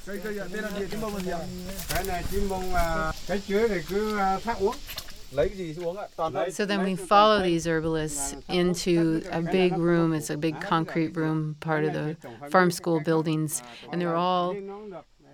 cái 1.89 2.03
này 2.07 2.23
chim 2.31 2.49
bông 2.49 2.73
à, 2.73 3.11
cái 3.27 3.41
chuối 3.47 3.69
này 3.69 3.83
cứ 3.89 4.17
à, 4.17 4.39
phát 4.39 4.57
uống 4.59 4.75
lấy 5.31 5.49
cái 5.49 5.57
gì 5.57 5.75
uống 5.83 5.97
ạ 5.97 6.07
toàn 6.15 6.33
lấy 6.33 6.51
So 6.51 6.65
then 6.65 6.79
we 6.85 6.95
follow 6.95 7.43
these 7.43 7.69
herbalists 7.71 8.35
into 8.47 9.21
a 9.31 9.41
big 9.41 9.71
room. 9.77 10.13
It's 10.13 10.29
a 10.29 10.37
big 10.37 10.55
concrete 10.69 11.11
room, 11.15 11.55
part 11.61 11.83
of 11.85 11.93
the 11.93 12.15
farm 12.51 12.71
school 12.71 12.99
buildings, 13.05 13.61
and 13.91 14.01
they're 14.01 14.15
all 14.15 14.55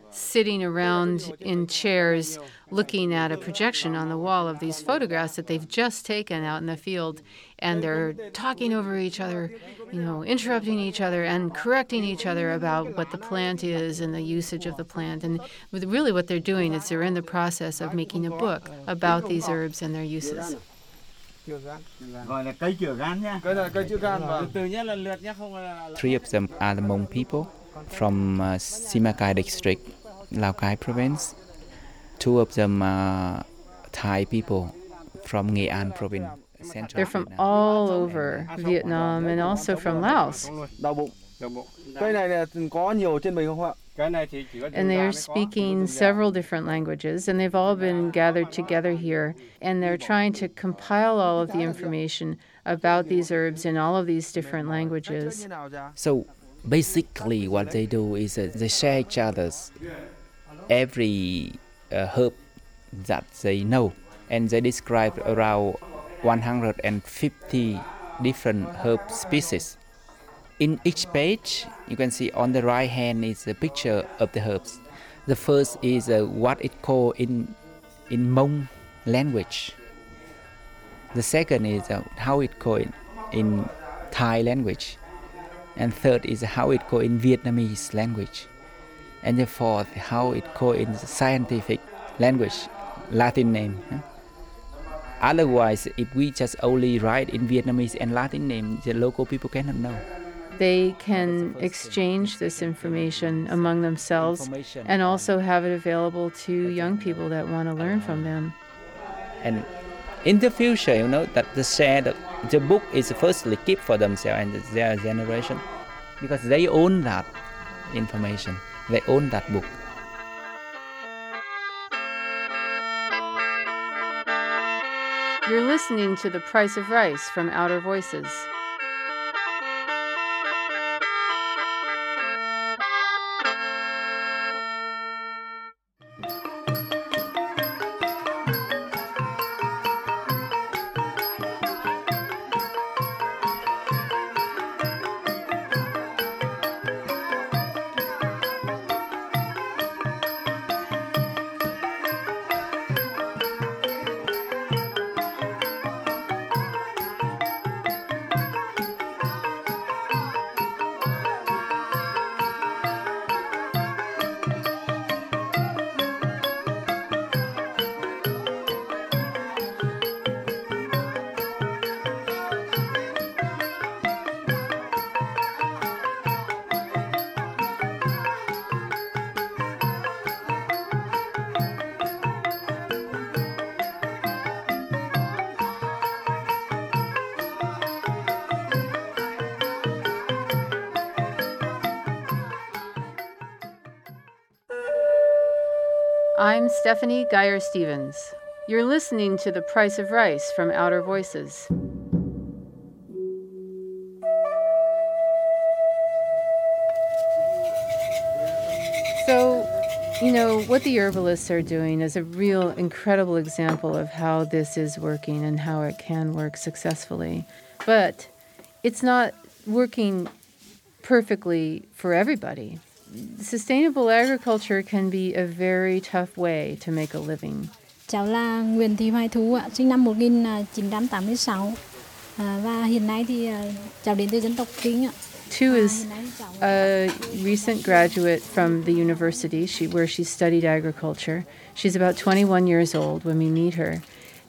sitting 0.10 0.64
around 0.64 1.36
in 1.40 1.68
chairs 1.68 2.40
looking 2.70 3.14
at 3.14 3.32
a 3.32 3.38
projection 3.38 3.96
on 3.96 4.10
the 4.10 4.18
wall 4.18 4.48
of 4.48 4.60
these 4.60 4.82
photographs 4.82 5.36
that 5.36 5.48
they've 5.48 5.68
just 5.68 6.06
taken 6.06 6.44
out 6.44 6.58
in 6.58 6.66
the 6.68 6.78
field. 6.78 7.22
And 7.60 7.82
they're 7.82 8.14
talking 8.34 8.74
over 8.74 8.98
each 8.98 9.20
other 9.20 9.52
you 9.92 10.02
know 10.02 10.24
interrupting 10.24 10.80
each 10.80 11.02
other 11.02 11.24
and 11.24 11.54
correcting 11.54 12.04
each 12.04 12.26
other 12.26 12.52
about 12.54 12.98
what 12.98 13.12
the 13.12 13.18
plant 13.18 13.64
is 13.64 14.00
and 14.00 14.14
the 14.14 14.22
usage 14.22 14.66
of 14.66 14.78
the 14.78 14.86
plant. 14.86 15.24
And 15.24 15.40
really 15.72 16.12
what 16.12 16.28
they're 16.28 16.40
doing 16.40 16.74
is 16.74 16.90
they're 16.90 17.04
in 17.04 17.14
the 17.14 17.22
process 17.22 17.82
of 17.82 17.94
making 17.94 18.26
a 18.26 18.32
book 18.32 18.70
about 18.88 19.28
these 19.28 19.48
herbs 19.48 19.82
and 19.82 19.96
their 19.96 20.04
uses. 20.04 20.56
Three 25.96 26.16
of 26.16 26.30
them 26.30 26.50
are 26.60 26.76
the 26.76 26.82
Hmong 26.82 27.10
people 27.10 27.52
from 27.88 28.42
uh, 28.42 28.58
district, 29.34 29.97
Lào 30.32 30.54
Cai 30.54 30.76
province. 30.76 31.36
Two 32.20 32.40
of 32.40 32.54
them 32.56 32.84
are 32.84 33.44
Thai 33.92 34.26
people 34.26 34.68
from 35.26 35.54
Nghệ 35.54 35.68
An 35.68 35.92
province. 35.92 36.28
Central 36.74 36.96
they're 36.96 37.06
from 37.06 37.26
Vietnam. 37.26 37.40
all 37.40 37.90
over 37.92 38.48
vietnam 38.58 39.28
and 39.28 39.40
also 39.40 39.76
from 39.76 40.02
laos 40.02 40.50
đau 40.80 40.94
bụng 40.94 41.10
đau 41.40 41.50
bụng 41.50 41.66
cây 42.00 42.14
này 42.14 42.30
là 42.30 42.46
có 42.72 42.92
nhiều 42.92 43.20
trên 43.20 43.36
mình 43.36 43.48
không 43.48 43.64
ạ 43.64 43.74
cái 43.96 44.10
này 44.10 44.28
thì 44.32 44.46
chỉ 44.54 44.60
có 44.62 44.70
and 44.74 44.90
they 44.90 44.98
are 44.98 45.12
speaking 45.12 45.88
several 45.88 46.32
different 46.32 46.66
languages, 46.66 47.30
and 47.30 47.40
they've 47.40 47.60
all 47.60 47.76
been 47.76 48.12
gathered 48.12 48.52
together 48.52 48.92
here, 48.92 49.34
and 49.62 49.84
they're 49.84 49.98
trying 50.08 50.34
to 50.34 50.48
compile 50.62 51.20
all 51.20 51.40
of 51.42 51.50
the 51.52 51.62
information 51.62 52.36
about 52.66 53.08
these 53.10 53.32
herbs 53.32 53.66
in 53.66 53.76
all 53.76 53.96
of 53.96 54.06
these 54.08 54.32
different 54.34 54.70
languages. 54.70 55.48
So 55.96 56.26
basically, 56.70 57.48
what 57.48 57.72
they 57.72 57.88
do 57.88 58.16
is 58.16 58.38
uh, 58.38 58.52
they 58.54 58.68
share 58.68 59.00
each 59.00 59.18
other's 59.18 59.72
every 60.70 61.54
uh, 61.92 62.08
herb 62.08 62.34
that 62.92 63.26
they 63.42 63.64
know, 63.64 63.94
and 64.30 64.50
they 64.50 64.62
describe 64.62 65.18
around 65.26 65.78
150 66.22 67.80
different 68.22 68.70
herb 68.84 69.12
species. 69.12 69.78
In 70.60 70.80
each 70.84 71.12
page, 71.14 71.66
you 71.88 71.96
can 71.96 72.10
see 72.10 72.32
on 72.32 72.52
the 72.52 72.64
right 72.64 72.90
hand 72.90 73.24
is 73.24 73.48
a 73.48 73.54
picture 73.54 74.08
of 74.20 74.32
the 74.32 74.42
herbs. 74.42 74.80
The 75.28 75.36
first 75.36 75.78
is 75.84 76.10
uh, 76.10 76.24
what 76.24 76.64
it 76.64 76.82
called 76.82 77.16
in 77.18 77.54
in 78.10 78.34
Hmong 78.34 78.68
language. 79.06 79.74
The 81.14 81.24
second 81.24 81.66
is 81.66 81.90
uh, 81.90 82.04
how 82.18 82.42
it 82.42 82.60
called 82.60 82.82
in, 82.82 82.94
in 83.32 83.70
Thai 84.12 84.42
language, 84.42 84.98
and 85.76 85.94
third 85.94 86.26
is 86.26 86.42
how 86.42 86.72
it 86.72 86.88
called 86.88 87.04
in 87.04 87.20
Vietnamese 87.20 87.94
language, 87.94 88.48
and 89.24 89.38
the 89.38 89.46
fourth 89.46 89.92
how 89.94 90.32
it 90.32 90.46
called 90.54 90.78
in 90.78 90.94
scientific 90.96 91.80
language, 92.20 92.68
Latin 93.12 93.52
name. 93.52 93.82
huh? 93.90 94.00
Otherwise, 95.22 95.88
if 95.98 96.14
we 96.16 96.32
just 96.32 96.56
only 96.62 97.00
write 97.00 97.30
in 97.30 97.48
Vietnamese 97.48 97.98
and 98.00 98.14
Latin 98.14 98.48
name, 98.48 98.80
the 98.86 98.94
local 98.94 99.26
people 99.26 99.50
cannot 99.50 99.76
know. 99.76 99.98
They 100.60 100.96
can 101.00 101.56
exchange 101.60 102.40
this 102.40 102.62
information 102.62 103.48
among 103.50 103.82
themselves 103.82 104.50
and 104.86 105.02
also 105.02 105.40
have 105.40 105.66
it 105.66 105.74
available 105.74 106.32
to 106.32 106.54
young 106.54 106.98
people 106.98 107.30
that 107.30 107.48
want 107.48 107.70
to 107.70 107.76
learn 107.76 108.02
from 108.02 108.24
them. 108.24 108.54
And 109.44 109.64
in 110.26 110.40
the 110.40 110.50
future, 110.50 110.96
you 110.96 111.08
know 111.08 111.26
that 111.34 111.46
the 111.54 111.64
share 111.64 112.02
the, 112.02 112.16
the 112.50 112.60
book 112.60 112.84
is 112.92 113.12
firstly 113.12 113.58
keep 113.66 113.80
for 113.80 113.98
themselves 113.98 114.42
and 114.42 114.64
their 114.74 114.96
generation, 114.98 115.60
because 116.22 116.42
they 116.44 116.68
own 116.68 117.02
that 117.02 117.26
information. 117.94 118.56
They 118.90 119.02
own 119.08 119.30
that 119.30 119.52
book. 119.52 119.66
You're 125.50 125.62
listening 125.62 126.16
to 126.18 126.30
The 126.30 126.42
Price 126.42 126.76
of 126.78 126.90
Rice 126.90 127.30
from 127.30 127.50
Outer 127.50 127.80
Voices. 127.80 128.28
I'm 196.40 196.70
Stephanie 196.70 197.26
Guyer 197.34 197.60
Stevens. 197.60 198.36
You're 198.68 198.86
listening 198.86 199.40
to 199.40 199.52
The 199.52 199.64
Price 199.64 199.98
of 199.98 200.12
Rice 200.12 200.52
from 200.52 200.70
Outer 200.70 201.02
Voices. 201.02 201.68
So, 209.26 209.68
you 210.22 210.32
know, 210.32 210.62
what 210.68 210.84
the 210.84 211.00
herbalists 211.00 211.50
are 211.50 211.64
doing 211.64 212.02
is 212.02 212.16
a 212.16 212.24
real 212.24 212.70
incredible 212.70 213.38
example 213.38 213.98
of 213.98 214.10
how 214.10 214.44
this 214.44 214.78
is 214.78 215.00
working 215.00 215.44
and 215.44 215.60
how 215.60 215.82
it 215.82 215.98
can 215.98 216.34
work 216.34 216.56
successfully. 216.56 217.46
But 217.88 218.30
it's 218.84 219.02
not 219.02 219.34
working 219.66 220.28
perfectly 221.02 221.88
for 221.94 222.14
everybody. 222.14 222.78
Sustainable 223.42 224.10
agriculture 224.10 224.84
can 224.84 225.10
be 225.10 225.34
a 225.34 225.46
very 225.46 226.02
tough 226.02 226.38
way 226.38 226.78
to 226.86 226.92
make 226.92 227.14
a 227.14 227.20
living. 227.20 227.68
Cháu 228.08 228.26
là 228.26 228.62
Nguyễn 228.62 228.96
Thị 228.96 229.10
Hoài 229.10 229.30
Thu 229.30 229.58
sinh 229.74 229.90
năm 229.90 230.04
1986 230.04 231.74
và 232.38 232.84
hiện 232.84 233.08
nay 233.08 233.26
thì 233.28 233.50
cháu 234.04 234.16
đến 234.16 234.30
từ 234.32 234.40
dân 234.40 234.56
tộc 234.56 234.68
Kinh. 234.82 235.10
Tu 235.60 235.76
is 235.76 236.06
a 236.62 237.08
recent 237.44 237.84
graduate 237.84 238.42
from 238.54 238.84
the 238.84 238.92
university 238.92 239.68
she, 239.68 239.88
where 239.88 240.08
she 240.08 240.24
studied 240.24 240.66
agriculture. 240.66 241.44
She's 241.76 241.96
about 241.96 242.18
21 242.18 242.68
years 242.68 242.96
old 242.96 243.24
when 243.24 243.40
we 243.40 243.50
meet 243.50 243.74
her. 243.76 244.02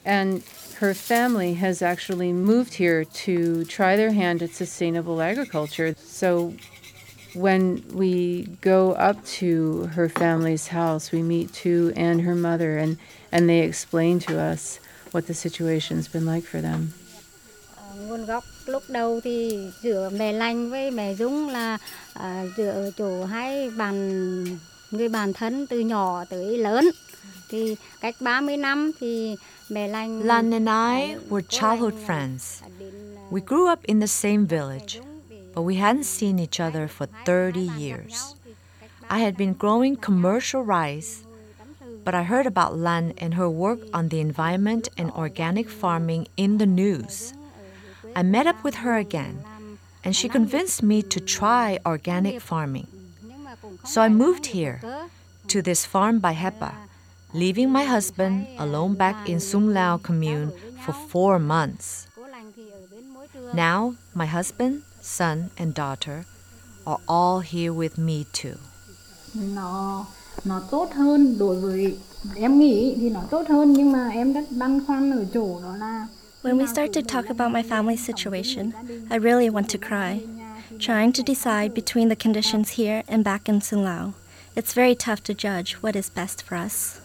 And 0.04 0.42
her 0.78 0.94
family 0.94 1.54
has 1.54 1.82
actually 1.82 2.32
moved 2.32 2.74
here 2.74 3.04
to 3.24 3.64
try 3.64 3.96
their 3.96 4.12
hand 4.12 4.42
at 4.42 4.50
sustainable 4.50 5.22
agriculture. 5.22 5.94
So 6.06 6.52
when 7.34 7.82
we 7.92 8.48
go 8.60 8.92
up 8.92 9.24
to 9.38 9.86
her 9.94 10.08
family's 10.08 10.68
house, 10.68 11.12
we 11.12 11.22
meet 11.22 11.52
Tu 11.52 11.92
and 11.96 12.22
her 12.22 12.34
mother, 12.34 12.78
and, 12.78 12.96
and 13.32 13.48
they 13.48 13.60
explain 13.60 14.18
to 14.20 14.38
us 14.38 14.80
what 15.12 15.26
the 15.26 15.34
situation's 15.34 16.08
been 16.08 16.26
like 16.26 16.44
for 16.44 16.60
them. 16.60 16.92
nguồn 18.08 18.26
gốc 18.26 18.44
lúc 18.66 18.82
đầu 18.88 19.20
thì 19.24 19.58
giữa 19.82 20.10
mẹ 20.18 20.32
lành 20.32 20.70
với 20.70 20.90
mẹ 20.90 21.14
Dung 21.14 21.48
là 21.48 21.78
à, 22.14 22.44
giữa 22.56 22.70
ở 22.70 22.90
chỗ 22.96 23.24
hai 23.24 23.70
bạn 23.70 24.44
người 24.90 25.08
bạn 25.08 25.32
thân 25.32 25.66
từ 25.66 25.80
nhỏ 25.80 26.24
tới 26.30 26.58
lớn 26.58 26.90
thì 27.48 27.76
cách 28.00 28.14
30 28.20 28.56
năm 28.56 28.90
thì 29.00 29.36
mẹ 29.68 29.88
lành 29.88 30.20
Lan 30.22 30.50
and 30.52 30.68
I 30.68 31.16
were 31.30 31.42
childhood 31.48 31.94
friends. 32.06 32.62
We 33.30 33.40
grew 33.46 33.72
up 33.72 33.82
in 33.82 34.00
the 34.00 34.06
same 34.06 34.46
village, 34.46 35.00
but 35.58 35.64
we 35.64 35.74
hadn't 35.74 36.04
seen 36.04 36.38
each 36.38 36.60
other 36.60 36.86
for 36.86 37.06
30 37.24 37.58
years. 37.58 38.36
I 39.10 39.18
had 39.18 39.36
been 39.36 39.54
growing 39.54 39.96
commercial 39.96 40.62
rice, 40.62 41.24
but 42.04 42.14
I 42.14 42.22
heard 42.22 42.46
about 42.46 42.78
Lan 42.78 43.12
and 43.18 43.34
her 43.34 43.50
work 43.50 43.80
on 43.92 44.08
the 44.08 44.20
environment 44.20 44.88
and 44.96 45.10
organic 45.10 45.68
farming 45.68 46.28
in 46.36 46.58
the 46.58 46.66
news. 46.66 47.34
I 48.14 48.22
met 48.22 48.46
up 48.46 48.62
with 48.62 48.86
her 48.86 48.96
again, 48.98 49.42
and 50.04 50.14
she 50.14 50.28
convinced 50.28 50.84
me 50.84 51.02
to 51.02 51.18
try 51.18 51.80
organic 51.84 52.40
farming. 52.40 52.86
So 53.82 54.00
I 54.00 54.08
moved 54.08 54.54
here 54.54 54.80
to 55.48 55.60
this 55.60 55.84
farm 55.84 56.20
by 56.20 56.34
Hepa, 56.34 56.72
leaving 57.34 57.68
my 57.68 57.82
husband 57.82 58.46
alone 58.58 58.94
back 58.94 59.28
in 59.28 59.40
Sung 59.40 59.74
Lao 59.74 59.96
commune 59.98 60.52
for 60.86 60.92
four 60.92 61.40
months. 61.40 62.06
Now, 63.52 63.96
my 64.14 64.26
husband, 64.26 64.84
son, 65.08 65.50
and 65.56 65.74
daughter 65.74 66.24
are 66.86 67.00
all 67.06 67.40
here 67.40 67.72
with 67.72 67.98
me 67.98 68.24
too. 68.32 68.58
Nó 69.34 70.06
nó 70.44 70.60
tốt 70.70 70.90
hơn 70.94 71.38
đối 71.38 71.60
với 71.60 71.98
em 72.36 72.58
nghĩ 72.58 72.96
thì 73.00 73.10
nó 73.10 73.20
tốt 73.30 73.48
hơn 73.48 73.72
nhưng 73.72 73.92
mà 73.92 74.08
em 74.08 74.32
rất 74.32 74.44
băn 74.50 74.86
khoăn 74.86 75.10
ở 75.10 75.24
chỗ 75.34 75.60
đó 75.62 75.76
là 75.76 76.06
When 76.42 76.56
we 76.56 76.66
start 76.66 76.92
to 76.92 77.00
talk 77.00 77.26
about 77.26 77.52
my 77.52 77.62
family 77.62 77.96
situation, 77.96 78.70
I 79.10 79.18
really 79.18 79.50
want 79.50 79.68
to 79.68 79.78
cry, 79.88 80.20
trying 80.78 81.12
to 81.12 81.22
decide 81.26 81.74
between 81.74 82.08
the 82.08 82.14
conditions 82.14 82.78
here 82.78 83.02
and 83.08 83.24
back 83.24 83.48
in 83.48 83.60
Sung 83.60 84.12
It's 84.54 84.72
very 84.74 84.94
tough 84.94 85.22
to 85.24 85.34
judge 85.34 85.82
what 85.82 85.96
is 85.96 86.10
best 86.10 86.42
for 86.42 86.56
us. 86.56 87.00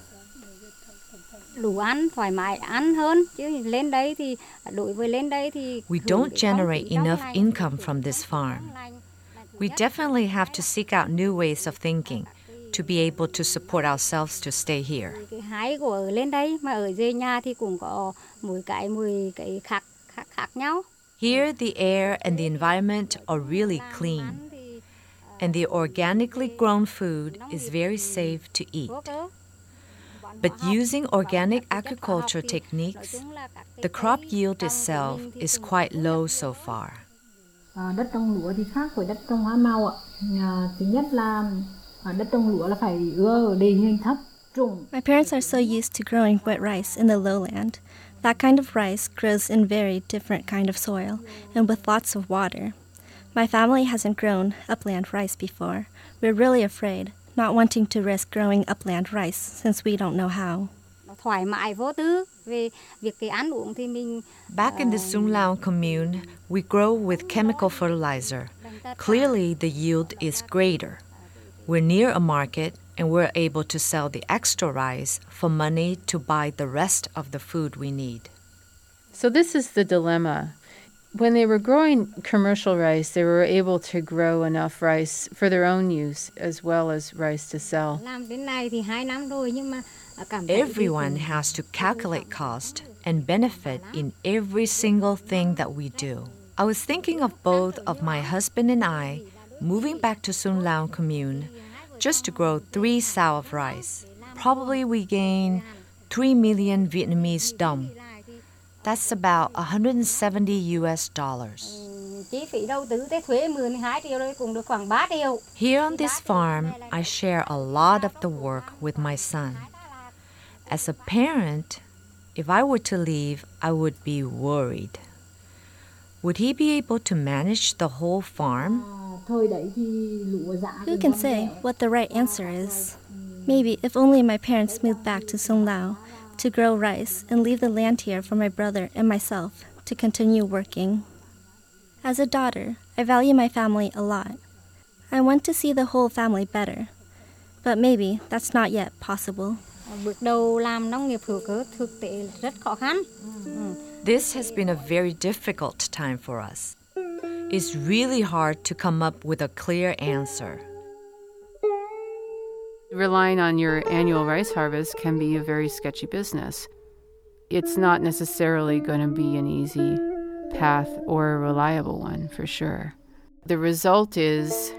Đủ 1.56 1.78
ăn 1.78 2.08
thoải 2.16 2.32
mái 2.32 2.58
ăn 2.58 2.96
hơn 2.96 3.24
chứ 3.38 3.50
lên 3.66 3.92
đây 3.92 4.16
thì 4.16 4.38
đối 4.72 4.94
với 4.94 5.10
lên 5.10 5.30
đây 5.30 5.52
thì 5.52 5.84
We 5.90 6.00
don't 6.00 6.30
generate 6.42 6.86
enough 6.90 7.22
income 7.34 7.78
from 7.86 8.02
this 8.02 8.26
farm. 8.30 8.58
We 9.60 9.70
definitely 9.70 10.30
have 10.30 10.52
to 10.58 10.62
seek 10.62 10.88
out 10.94 11.10
new 11.10 11.36
ways 11.36 11.72
of 11.72 11.72
thinking 11.72 12.24
to 12.78 12.84
be 12.88 12.96
able 12.96 13.28
to 13.38 13.44
support 13.44 13.86
ourselves 13.86 14.46
to 14.46 14.52
stay 14.52 14.86
here. 14.90 15.12
cái 15.32 15.42
hái 15.42 15.78
của 15.78 15.92
ở 15.92 16.12
lên 16.12 16.32
đây 16.32 16.58
mà 16.62 16.72
ở 16.74 16.88
dưới 16.88 17.14
nhà 17.14 17.42
thì 17.42 17.54
cũng 17.54 17.78
có 17.78 18.14
mỗi 18.42 18.62
cái 18.66 18.90
mỗi 18.90 19.34
cái 19.36 19.62
khác 19.64 19.84
khác 20.08 20.28
khác 20.30 20.50
nhau 20.56 20.82
Here, 21.22 21.54
the 21.54 21.72
air 21.76 22.18
and 22.20 22.38
the 22.38 22.44
environment 22.44 23.16
are 23.28 23.42
really 23.50 23.80
clean, 24.00 24.50
and 25.40 25.56
the 25.56 25.66
organically 25.68 26.50
grown 26.58 26.86
food 26.86 27.30
is 27.52 27.70
very 27.72 27.98
safe 27.98 28.40
to 28.60 28.66
eat. 28.72 28.90
But 30.42 30.52
using 30.64 31.06
organic 31.14 31.64
agriculture 31.70 32.42
techniques, 32.42 33.16
the 33.82 33.90
crop 33.90 34.20
yield 34.30 34.64
itself 34.64 35.22
is 35.36 35.58
quite 35.58 35.96
low 35.96 36.28
so 36.28 36.54
far. 36.54 36.90
Đất 37.98 38.08
trồng 38.14 38.34
lúa 38.34 38.54
thì 38.58 38.64
khác 38.74 38.92
với 38.96 39.06
đất 39.06 39.18
trồng 39.30 39.44
hoa 39.44 39.56
màu 39.56 39.88
ạ. 39.88 39.96
Thứ 40.80 40.86
nhất 40.86 41.06
là 41.12 41.52
đất 42.18 42.28
trồng 42.32 42.50
lúa 42.50 42.68
là 42.68 42.76
phải 42.82 43.14
ưa 43.18 43.46
ở 43.48 43.56
địa 43.60 43.72
hình 43.72 43.98
thấp. 44.04 44.18
My 44.92 45.02
parents 45.02 45.34
are 45.34 45.42
so 45.42 45.58
used 45.58 45.94
to 45.94 46.04
growing 46.06 46.38
wet 46.46 46.60
rice 46.62 46.96
in 46.98 47.08
the 47.08 47.18
lowland. 47.18 47.80
That 48.22 48.38
kind 48.40 48.60
of 48.60 48.76
rice 48.76 49.08
grows 49.16 49.50
in 49.50 49.66
very 49.68 50.02
different 50.08 50.46
kind 50.48 50.70
of 50.70 50.78
soil 50.78 51.18
and 51.56 51.68
with 51.68 51.88
lots 51.88 52.16
of 52.16 52.30
water. 52.30 52.74
My 53.36 53.48
family 53.48 53.86
hasn't 53.86 54.18
grown 54.18 54.54
upland 54.70 55.12
rice 55.12 55.36
before. 55.36 55.88
We're 56.22 56.34
really 56.34 56.62
afraid, 56.62 57.12
not 57.36 57.56
wanting 57.56 57.86
to 57.88 58.02
risk 58.02 58.32
growing 58.32 58.64
upland 58.68 59.12
rice 59.14 59.38
since 59.38 59.84
we 59.84 59.98
don't 59.98 60.16
know 60.16 60.28
how. 60.28 60.68
Nó 61.08 61.16
thoải 61.24 61.46
mái 61.46 61.74
vô 61.74 61.94
tư 61.94 62.26
về 62.46 62.70
việc 63.02 63.16
cái 63.20 63.30
ăn 63.30 63.54
uống 63.54 63.74
thì 63.74 63.88
mình 63.88 64.22
Back 64.50 64.78
in 64.78 64.92
the 64.92 64.98
Sung 64.98 65.28
Lao 65.28 65.56
commune, 65.56 66.22
we 66.50 66.62
grow 66.70 67.06
with 67.06 67.28
chemical 67.30 67.70
fertilizer. 67.70 68.48
Clearly, 68.98 69.56
the 69.60 69.70
yield 69.70 70.14
is 70.20 70.44
greater. 70.50 71.00
We're 71.68 71.88
near 71.88 72.12
a 72.12 72.20
market 72.20 72.74
and 72.98 73.10
we're 73.10 73.32
able 73.36 73.64
to 73.64 73.80
sell 73.80 74.10
the 74.10 74.24
extra 74.28 74.72
rice 74.72 75.20
for 75.30 75.50
money 75.50 75.98
to 76.08 76.20
buy 76.20 76.52
the 76.58 76.68
rest 76.68 77.08
of 77.16 77.32
the 77.32 77.40
food 77.40 77.76
we 77.76 77.92
need. 77.92 78.30
So, 79.14 79.30
this 79.30 79.56
is 79.56 79.72
the 79.72 79.84
dilemma. 79.84 80.54
When 81.16 81.34
they 81.34 81.46
were 81.46 81.60
growing 81.60 82.08
commercial 82.24 82.76
rice, 82.76 83.12
they 83.12 83.24
were 83.24 83.44
able 83.44 83.78
to 83.92 84.02
grow 84.02 84.44
enough 84.44 84.82
rice 84.82 85.30
for 85.34 85.48
their 85.48 85.64
own 85.64 85.92
use 85.92 86.32
as 86.38 86.64
well 86.64 86.90
as 86.90 87.14
rice 87.14 87.50
to 87.52 87.60
sell. 87.60 88.00
làm 88.04 88.28
đến 88.30 88.46
nay 88.46 88.70
thì 88.70 88.82
hai 88.82 89.06
năm 89.06 89.30
rồi 89.30 89.52
nhưng 89.52 89.72
mà 89.72 89.82
à, 90.18 90.24
cảm 90.30 90.48
thấy 90.48 90.58
thì 90.58 90.62
Everyone 90.62 91.16
has 91.16 91.58
to 91.58 91.64
calculate 91.74 92.26
cost 92.40 92.84
and 93.06 93.28
benefit 93.28 93.82
in 93.94 94.12
every 94.24 94.66
single 94.66 95.16
thing 95.30 95.56
that 95.56 95.68
we 95.68 95.90
do. 96.02 96.28
I 96.58 96.66
was 96.66 96.86
thinking 96.86 97.22
of 97.22 97.32
both 97.44 97.78
of 97.86 98.02
my 98.02 98.22
husband 98.22 98.70
and 98.72 98.84
I 98.84 99.22
moving 99.62 100.00
back 100.02 100.22
to 100.24 100.34
Sung 100.34 100.60
Lao 100.64 100.88
commune 100.88 101.44
just 102.00 102.26
to 102.26 102.32
grow 102.32 102.60
three 102.72 103.00
sao 103.02 103.38
of 103.38 103.54
rice. 103.54 104.06
Probably 104.36 104.84
we 104.86 105.06
gain 105.06 105.62
3 106.10 106.34
million 106.36 106.88
Vietnamese 106.88 107.58
dong. 107.58 107.90
That's 108.84 109.12
about 109.12 109.54
170 109.54 110.80
US 110.80 111.10
dollars. 111.16 111.64
chi 112.32 112.46
phí 112.52 112.66
đầu 112.68 112.86
tư 112.90 113.08
tới 113.10 113.22
thuế 113.22 113.48
12 113.48 114.02
triệu 114.04 114.20
rồi 114.20 114.34
cũng 114.38 114.54
được 114.54 114.66
khoảng 114.66 114.90
3 114.90 115.08
triệu 115.10 115.40
Here 115.56 115.80
on 115.80 115.98
this 115.98 116.12
farm, 116.26 116.66
I 116.92 117.04
share 117.04 117.44
a 117.46 117.58
lot 117.58 118.02
of 118.02 118.12
the 118.22 118.30
work 118.30 118.64
with 118.82 118.98
my 118.98 119.18
son. 119.18 119.54
As 120.70 120.90
a 120.90 120.94
parent, 121.08 121.66
if 122.36 122.46
I 122.48 122.64
were 122.64 122.84
to 122.90 122.98
leave, 122.98 123.38
I 123.62 123.72
would 123.72 123.94
be 124.06 124.24
worried. 124.42 125.00
Would 126.24 126.38
he 126.38 126.54
be 126.54 126.78
able 126.78 127.00
to 127.00 127.16
manage 127.16 127.78
the 127.78 127.88
whole 128.00 128.22
farm? 128.22 128.82
Thời 129.28 129.48
đấy 129.48 129.72
thì 129.76 129.84
lúa 130.26 130.56
dạ 130.62 130.74
Who 130.86 130.98
can 131.02 131.14
say 131.14 131.48
what 131.62 131.74
the 131.80 131.88
right 131.88 132.12
answer 132.16 132.68
is? 132.68 132.96
Maybe 133.48 133.78
if 133.82 133.90
only 133.94 134.24
my 134.24 134.38
parents 134.38 134.84
moved 134.84 135.04
back 135.04 135.22
to 135.32 135.38
Sung 135.38 135.66
Lao 135.66 135.96
to 136.38 136.50
grow 136.50 136.76
rice 136.76 137.26
and 137.30 137.44
leave 137.44 137.60
the 137.60 137.70
land 137.70 138.02
here 138.02 138.22
for 138.22 138.36
my 138.36 138.50
brother 138.50 138.90
and 138.96 139.08
myself 139.08 139.64
to 139.86 139.96
continue 139.96 140.46
working. 140.46 141.04
As 142.04 142.20
a 142.20 142.26
daughter, 142.26 142.76
I 142.98 143.04
value 143.04 143.34
my 143.34 143.50
family 143.50 143.92
a 143.96 144.02
lot. 144.02 144.32
I 145.12 145.22
want 145.22 145.44
to 145.46 145.54
see 145.54 145.74
the 145.74 145.86
whole 145.86 146.10
family 146.10 146.46
better. 146.46 146.88
But 147.64 147.78
maybe 147.78 148.20
that's 148.30 148.54
not 148.54 148.72
yet 148.72 148.92
possible. 149.00 149.58
bước 150.06 150.22
đầu 150.22 150.58
làm 150.58 150.90
nông 150.92 151.08
nghiệp 151.08 151.20
hữu 151.26 151.42
cơ 151.48 151.64
thực 151.78 152.02
tế 152.02 152.28
rất 152.42 152.54
khó 152.60 152.76
khăn 152.76 153.02
Ừ. 153.46 153.76
This 154.06 154.36
has 154.36 154.52
been 154.56 154.70
a 154.70 154.78
very 154.90 155.16
difficult 155.22 155.92
time 155.92 156.18
for 156.18 156.42
us. 156.52 156.76
It's 157.50 157.76
really 157.88 158.22
hard 158.22 158.58
to 158.64 158.76
come 158.84 159.06
up 159.08 159.16
with 159.24 159.42
a 159.42 159.48
clear 159.66 159.96
answer. 159.98 160.73
Relying 162.94 163.40
on 163.40 163.58
your 163.58 163.82
annual 163.92 164.24
rice 164.24 164.54
harvest 164.54 164.96
can 164.98 165.18
be 165.18 165.36
a 165.36 165.44
very 165.44 165.68
sketchy 165.68 166.06
business. 166.06 166.68
It's 167.50 167.76
not 167.76 168.04
necessarily 168.04 168.80
going 168.80 169.02
to 169.02 169.08
be 169.08 169.36
an 169.36 169.48
easy 169.48 169.98
path 170.52 170.90
or 171.08 171.34
a 171.34 171.40
reliable 171.40 172.00
one 172.00 172.28
for 172.28 172.46
sure. 172.46 172.94
The 173.48 173.58
result 173.58 174.16
is 174.16 174.72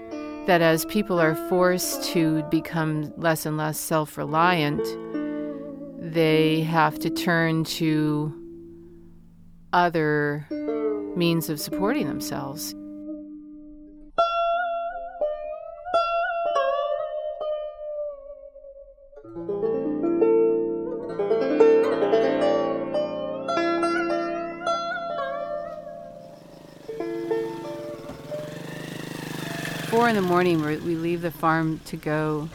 that 0.47 0.61
as 0.61 0.85
people 0.85 1.19
are 1.19 1.35
forced 1.49 2.05
to 2.13 2.43
become 2.43 3.11
less 3.17 3.45
and 3.45 3.57
less 3.57 3.77
self 3.77 4.17
reliant, 4.17 4.81
they 5.99 6.61
have 6.61 6.97
to 6.99 7.09
turn 7.09 7.65
to 7.65 8.33
other 9.73 10.47
means 11.17 11.49
of 11.49 11.59
supporting 11.59 12.07
themselves. 12.07 12.73
Four 30.05 30.09
in 30.11 30.15
the 30.17 30.21
morning, 30.21 30.61
we 30.61 30.77
leave 30.77 31.23
the 31.23 31.31
farm 31.31 31.79
to 31.85 31.97
go 31.97 32.47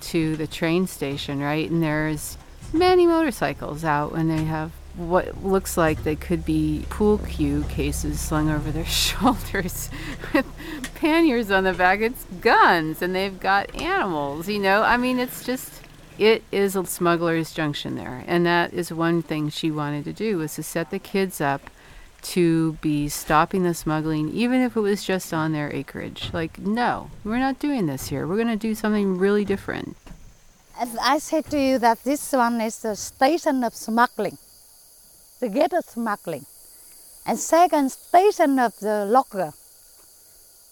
to 0.00 0.36
the 0.36 0.46
train 0.46 0.86
station, 0.86 1.38
right? 1.38 1.70
And 1.70 1.82
there's 1.82 2.38
many 2.72 3.06
motorcycles 3.06 3.84
out 3.84 4.12
when 4.12 4.28
they 4.28 4.44
have 4.44 4.72
what 4.96 5.44
looks 5.44 5.76
like 5.76 6.02
they 6.02 6.16
could 6.16 6.46
be 6.46 6.86
pool 6.88 7.18
cue 7.18 7.64
cases 7.64 8.20
slung 8.20 8.48
over 8.48 8.70
their 8.70 8.86
shoulders 8.86 9.90
with 10.32 10.46
panniers 10.94 11.50
on 11.50 11.64
the 11.64 11.74
back. 11.74 12.00
It's 12.00 12.24
guns 12.40 13.02
and 13.02 13.14
they've 13.14 13.38
got 13.38 13.74
animals, 13.74 14.48
you 14.48 14.58
know? 14.58 14.82
I 14.82 14.96
mean, 14.96 15.18
it's 15.18 15.44
just, 15.44 15.82
it 16.18 16.42
is 16.50 16.74
a 16.74 16.86
smuggler's 16.86 17.52
junction 17.52 17.96
there. 17.96 18.24
And 18.26 18.46
that 18.46 18.72
is 18.72 18.90
one 18.90 19.20
thing 19.20 19.50
she 19.50 19.70
wanted 19.70 20.04
to 20.04 20.14
do 20.14 20.38
was 20.38 20.54
to 20.54 20.62
set 20.62 20.90
the 20.90 20.98
kids 20.98 21.38
up 21.38 21.68
to 22.22 22.72
be 22.80 23.08
stopping 23.08 23.62
the 23.64 23.74
smuggling, 23.74 24.30
even 24.30 24.60
if 24.60 24.76
it 24.76 24.80
was 24.80 25.04
just 25.04 25.34
on 25.34 25.52
their 25.52 25.72
acreage. 25.72 26.30
Like, 26.32 26.58
no, 26.58 27.10
we're 27.24 27.38
not 27.38 27.58
doing 27.58 27.86
this 27.86 28.08
here. 28.08 28.26
We're 28.26 28.36
going 28.36 28.48
to 28.48 28.56
do 28.56 28.74
something 28.74 29.18
really 29.18 29.44
different. 29.44 29.96
As 30.78 30.96
I 31.00 31.18
said 31.18 31.46
to 31.46 31.58
you 31.60 31.78
that 31.78 32.02
this 32.04 32.32
one 32.32 32.60
is 32.60 32.78
the 32.80 32.96
station 32.96 33.62
of 33.64 33.74
smuggling, 33.74 34.38
the 35.40 35.48
gate 35.48 35.72
of 35.72 35.84
smuggling. 35.84 36.46
And 37.24 37.38
second 37.38 37.92
station 37.92 38.58
of 38.58 38.76
the 38.80 39.04
logger. 39.04 39.52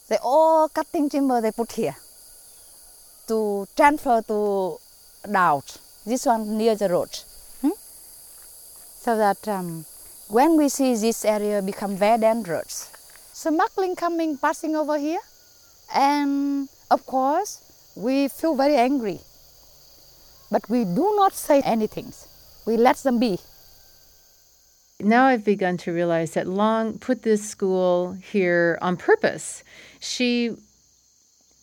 They 0.08 0.18
all 0.22 0.68
cutting 0.68 1.08
timber 1.08 1.40
they 1.40 1.52
put 1.52 1.72
here 1.72 1.94
to 3.28 3.68
transfer 3.76 4.22
to 4.26 4.78
Dowd. 5.30 5.62
This 6.04 6.26
one 6.26 6.58
near 6.58 6.74
the 6.74 6.88
road. 6.88 7.10
Hmm? 7.60 7.76
So 8.98 9.16
that 9.16 9.46
um, 9.46 9.84
when 10.30 10.56
we 10.56 10.68
see 10.68 10.94
this 10.94 11.24
area 11.24 11.60
become 11.60 11.96
very 11.96 12.18
dangerous, 12.18 12.88
smuggling 13.32 13.96
coming, 13.96 14.38
passing 14.38 14.76
over 14.76 14.96
here, 14.96 15.18
and 15.92 16.68
of 16.90 17.04
course 17.04 17.60
we 17.96 18.28
feel 18.28 18.54
very 18.54 18.76
angry. 18.76 19.18
But 20.50 20.68
we 20.70 20.84
do 20.84 21.14
not 21.16 21.34
say 21.34 21.62
anything. 21.62 22.12
We 22.64 22.76
let 22.76 22.98
them 22.98 23.18
be. 23.18 23.38
Now 25.00 25.26
I've 25.26 25.44
begun 25.44 25.76
to 25.78 25.92
realize 25.92 26.32
that 26.32 26.46
Lanh 26.46 27.00
put 27.00 27.22
this 27.22 27.48
school 27.48 28.12
here 28.12 28.78
on 28.80 28.96
purpose. 28.96 29.64
She 29.98 30.56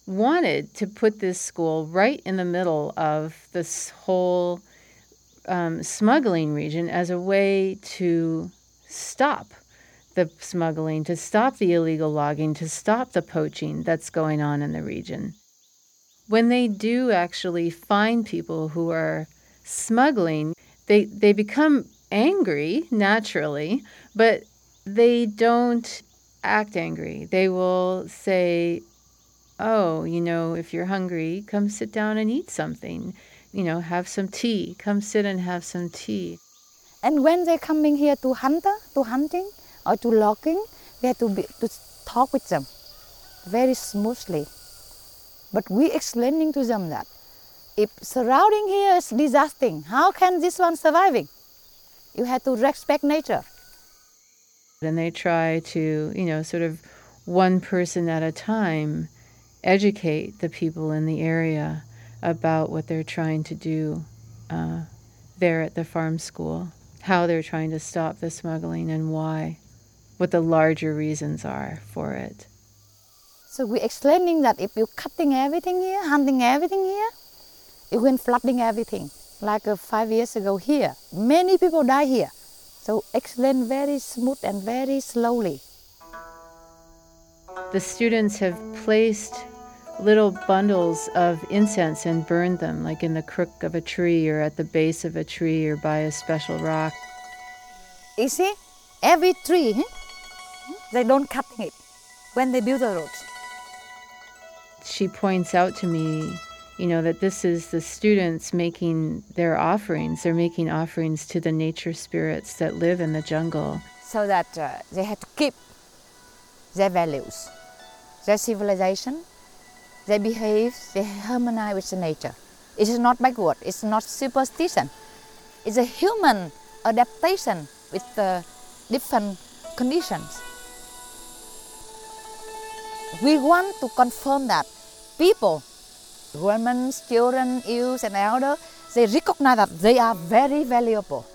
wanted 0.05 0.73
to 0.75 0.87
put 0.87 1.19
this 1.19 1.39
school 1.39 1.85
right 1.85 2.21
in 2.25 2.35
the 2.35 2.45
middle 2.45 2.93
of 2.97 3.47
this 3.53 3.91
whole 3.91 4.59
um, 5.47 5.83
smuggling 5.83 6.53
region 6.53 6.89
as 6.89 7.09
a 7.09 7.19
way 7.19 7.77
to 7.81 8.51
stop 8.87 9.47
the 10.15 10.31
smuggling, 10.39 11.03
to 11.03 11.15
stop 11.15 11.57
the 11.57 11.73
illegal 11.73 12.11
logging, 12.11 12.53
to 12.55 12.67
stop 12.67 13.11
the 13.11 13.21
poaching 13.21 13.83
that's 13.83 14.09
going 14.09 14.41
on 14.41 14.61
in 14.61 14.71
the 14.71 14.81
region. 14.81 15.33
When 16.27 16.49
they 16.49 16.67
do 16.67 17.11
actually 17.11 17.69
find 17.69 18.25
people 18.25 18.69
who 18.69 18.89
are 18.89 19.27
smuggling, 19.63 20.53
they, 20.87 21.05
they 21.05 21.33
become 21.33 21.85
angry 22.11 22.83
naturally, 22.89 23.83
but 24.15 24.41
they 24.85 25.25
don't 25.27 26.01
act 26.43 26.75
angry. 26.75 27.25
They 27.25 27.49
will 27.49 28.07
say, 28.07 28.81
Oh, 29.59 30.03
you 30.03 30.21
know, 30.21 30.53
if 30.53 30.73
you're 30.73 30.85
hungry, 30.85 31.43
come 31.47 31.69
sit 31.69 31.91
down 31.91 32.17
and 32.17 32.29
eat 32.29 32.49
something. 32.49 33.13
You 33.51 33.63
know, 33.63 33.79
have 33.79 34.07
some 34.07 34.27
tea. 34.27 34.75
Come 34.77 35.01
sit 35.01 35.25
and 35.25 35.39
have 35.41 35.63
some 35.63 35.89
tea. 35.89 36.37
And 37.07 37.23
when 37.23 37.45
they're 37.45 37.57
coming 37.57 37.95
here 37.95 38.17
to 38.17 38.33
hunter, 38.33 38.75
to 38.93 39.03
hunting 39.03 39.49
or 39.85 39.95
to 39.95 40.09
logging, 40.09 40.61
we 41.01 41.07
have 41.07 41.17
to 41.19 41.29
be, 41.29 41.43
to 41.61 41.69
talk 42.05 42.33
with 42.33 42.49
them 42.49 42.65
very 43.47 43.75
smoothly. 43.75 44.45
But 45.53 45.69
we 45.69 45.89
explaining 45.89 46.51
to 46.51 46.65
them 46.65 46.89
that 46.89 47.07
if 47.77 47.91
surrounding 48.01 48.67
here 48.67 48.95
is 48.97 49.07
disaster, 49.07 49.71
how 49.87 50.11
can 50.11 50.41
this 50.41 50.59
one 50.59 50.75
surviving? 50.75 51.29
You 52.13 52.25
have 52.25 52.43
to 52.43 52.57
respect 52.57 53.05
nature. 53.05 53.43
And 54.81 54.97
they 54.97 55.09
try 55.09 55.61
to, 55.73 56.11
you 56.13 56.25
know, 56.25 56.43
sort 56.43 56.63
of 56.63 56.81
one 57.23 57.61
person 57.61 58.09
at 58.09 58.21
a 58.21 58.33
time, 58.33 59.07
educate 59.63 60.39
the 60.39 60.49
people 60.49 60.91
in 60.91 61.05
the 61.05 61.21
area 61.21 61.83
about 62.21 62.69
what 62.69 62.87
they're 62.87 63.11
trying 63.17 63.45
to 63.45 63.55
do 63.55 64.03
uh, 64.49 64.81
there 65.37 65.61
at 65.61 65.75
the 65.75 65.85
farm 65.85 66.19
school, 66.19 66.73
how 67.07 67.25
they're 67.25 67.43
trying 67.43 67.71
to 67.71 67.79
stop 67.79 68.19
the 68.19 68.29
smuggling 68.29 68.91
and 68.91 69.11
why, 69.11 69.57
what 70.17 70.31
the 70.31 70.41
larger 70.41 70.93
reasons 70.93 71.43
are 71.43 71.81
for 71.91 72.13
it. 72.13 72.47
So 73.47 73.65
we're 73.65 73.83
explaining 73.83 74.43
that 74.43 74.59
if 74.59 74.75
you're 74.75 74.93
cutting 74.95 75.33
everything 75.33 75.81
here, 75.81 76.03
hunting 76.07 76.43
everything 76.43 76.83
here, 76.83 77.09
you 77.91 77.99
will 77.99 78.17
flooding 78.17 78.61
everything. 78.61 79.09
Like 79.41 79.67
uh, 79.67 79.75
five 79.75 80.11
years 80.11 80.35
ago 80.35 80.57
here, 80.57 80.95
many 81.13 81.57
people 81.57 81.83
die 81.83 82.05
here. 82.05 82.31
So 82.35 83.03
explain 83.13 83.67
very 83.67 83.99
smooth 83.99 84.39
and 84.43 84.61
very 84.63 84.99
slowly. 84.99 85.61
The 87.71 87.79
students 87.79 88.37
have 88.39 88.59
placed 88.83 89.35
little 89.99 90.31
bundles 90.47 91.09
of 91.15 91.43
incense 91.49 92.05
and 92.05 92.25
burned 92.25 92.59
them, 92.59 92.83
like 92.83 93.03
in 93.03 93.13
the 93.13 93.21
crook 93.21 93.63
of 93.63 93.75
a 93.75 93.81
tree 93.81 94.29
or 94.29 94.41
at 94.41 94.55
the 94.57 94.63
base 94.63 95.05
of 95.05 95.15
a 95.15 95.23
tree 95.23 95.67
or 95.67 95.75
by 95.77 95.99
a 95.99 96.11
special 96.11 96.57
rock. 96.59 96.93
You 98.17 98.29
see, 98.29 98.53
every 99.01 99.33
tree, 99.45 99.73
hmm, 99.73 100.73
they 100.93 101.03
don't 101.03 101.29
cut 101.29 101.45
it 101.59 101.73
when 102.33 102.51
they 102.51 102.61
build 102.61 102.81
the 102.81 102.87
roads. 102.87 103.23
She 104.85 105.07
points 105.07 105.53
out 105.53 105.75
to 105.77 105.87
me, 105.87 106.39
you 106.77 106.87
know, 106.87 107.01
that 107.01 107.19
this 107.19 107.43
is 107.43 107.71
the 107.71 107.81
students 107.81 108.53
making 108.53 109.23
their 109.35 109.57
offerings. 109.57 110.23
They're 110.23 110.33
making 110.33 110.69
offerings 110.69 111.27
to 111.27 111.39
the 111.39 111.51
nature 111.51 111.93
spirits 111.93 112.53
that 112.55 112.75
live 112.75 113.01
in 113.01 113.13
the 113.13 113.21
jungle. 113.21 113.81
So 114.03 114.27
that 114.27 114.57
uh, 114.57 114.69
they 114.91 115.03
have 115.03 115.19
to 115.19 115.27
keep 115.35 115.53
their 116.75 116.89
values, 116.89 117.49
their 118.25 118.37
civilization, 118.37 119.23
they 120.07 120.17
behave, 120.17 120.73
they 120.93 121.03
harmonize 121.03 121.75
with 121.75 121.89
the 121.89 121.97
nature. 121.97 122.33
It 122.77 122.89
is 122.89 122.97
not 122.99 123.19
backward, 123.19 123.57
it's 123.61 123.83
not 123.83 124.03
superstition. 124.03 124.89
It's 125.65 125.77
a 125.77 125.83
human 125.83 126.51
adaptation 126.85 127.67
with 127.91 128.03
the 128.15 128.43
different 128.89 129.37
conditions. 129.75 130.41
We 133.21 133.37
want 133.37 133.75
to 133.81 133.89
confirm 133.89 134.47
that 134.47 134.65
people, 135.17 135.63
women, 136.35 136.91
children, 137.09 137.61
youth, 137.67 138.03
and 138.03 138.15
elders, 138.15 138.59
they 138.93 139.05
recognize 139.07 139.57
that 139.57 139.69
they 139.79 139.99
are 139.99 140.15
very 140.15 140.63
valuable. 140.63 141.25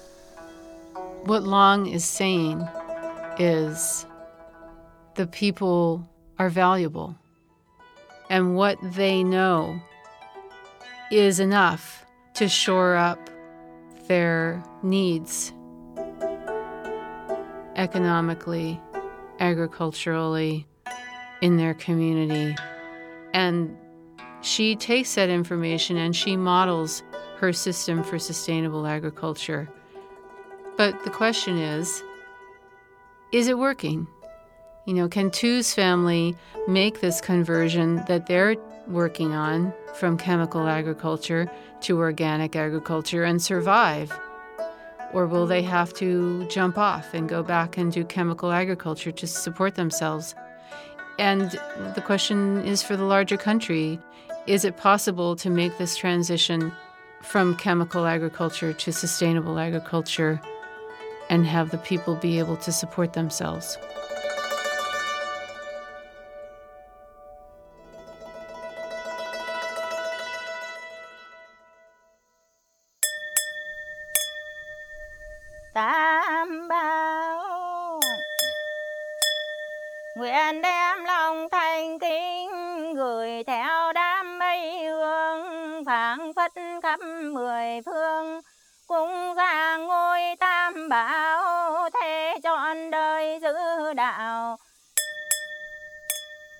What 1.24 1.42
Lanh 1.42 1.92
is 1.92 2.04
saying 2.04 2.66
is 3.38 4.06
the 5.14 5.26
people 5.26 6.08
are 6.38 6.48
valuable 6.48 7.14
and 8.32 8.56
what 8.56 8.78
they 8.80 9.22
know 9.22 9.78
is 11.10 11.38
enough 11.38 12.06
to 12.32 12.48
shore 12.48 12.96
up 12.96 13.28
their 14.08 14.64
needs 14.82 15.52
economically, 17.76 18.80
agriculturally, 19.38 20.66
in 21.42 21.58
their 21.58 21.74
community. 21.74 22.56
And 23.34 23.76
she 24.40 24.76
takes 24.76 25.14
that 25.16 25.28
information 25.28 25.98
and 25.98 26.16
she 26.16 26.34
models 26.34 27.02
her 27.36 27.52
system 27.52 28.02
for 28.02 28.18
sustainable 28.18 28.86
agriculture. 28.86 29.68
But 30.78 31.04
the 31.04 31.10
question 31.10 31.58
is 31.58 32.02
is 33.30 33.48
it 33.48 33.58
working? 33.58 34.06
You 34.84 34.94
know, 34.94 35.08
can 35.08 35.30
Tu's 35.30 35.72
family 35.72 36.36
make 36.66 37.00
this 37.00 37.20
conversion 37.20 38.02
that 38.08 38.26
they're 38.26 38.56
working 38.88 39.32
on 39.32 39.72
from 39.94 40.18
chemical 40.18 40.66
agriculture 40.66 41.48
to 41.82 42.00
organic 42.00 42.56
agriculture 42.56 43.22
and 43.22 43.40
survive? 43.40 44.12
Or 45.12 45.28
will 45.28 45.46
they 45.46 45.62
have 45.62 45.94
to 45.94 46.48
jump 46.48 46.78
off 46.78 47.14
and 47.14 47.28
go 47.28 47.44
back 47.44 47.76
and 47.76 47.92
do 47.92 48.04
chemical 48.04 48.50
agriculture 48.50 49.12
to 49.12 49.26
support 49.26 49.76
themselves? 49.76 50.34
And 51.16 51.52
the 51.94 52.02
question 52.04 52.64
is 52.66 52.82
for 52.82 52.96
the 52.96 53.04
larger 53.04 53.36
country 53.36 54.00
is 54.48 54.64
it 54.64 54.76
possible 54.76 55.36
to 55.36 55.48
make 55.48 55.78
this 55.78 55.96
transition 55.96 56.72
from 57.22 57.56
chemical 57.56 58.06
agriculture 58.06 58.72
to 58.72 58.92
sustainable 58.92 59.60
agriculture 59.60 60.40
and 61.30 61.46
have 61.46 61.70
the 61.70 61.78
people 61.78 62.16
be 62.16 62.40
able 62.40 62.56
to 62.56 62.72
support 62.72 63.12
themselves? 63.12 63.78
Phương 87.80 88.40
cung 88.88 89.34
ra 89.36 89.76
ngôi 89.76 90.20
tam 90.40 90.88
bảo 90.88 91.90
thế 92.00 92.38
trọn 92.42 92.90
đời 92.90 93.38
giữ 93.42 93.92
đạo 93.96 94.56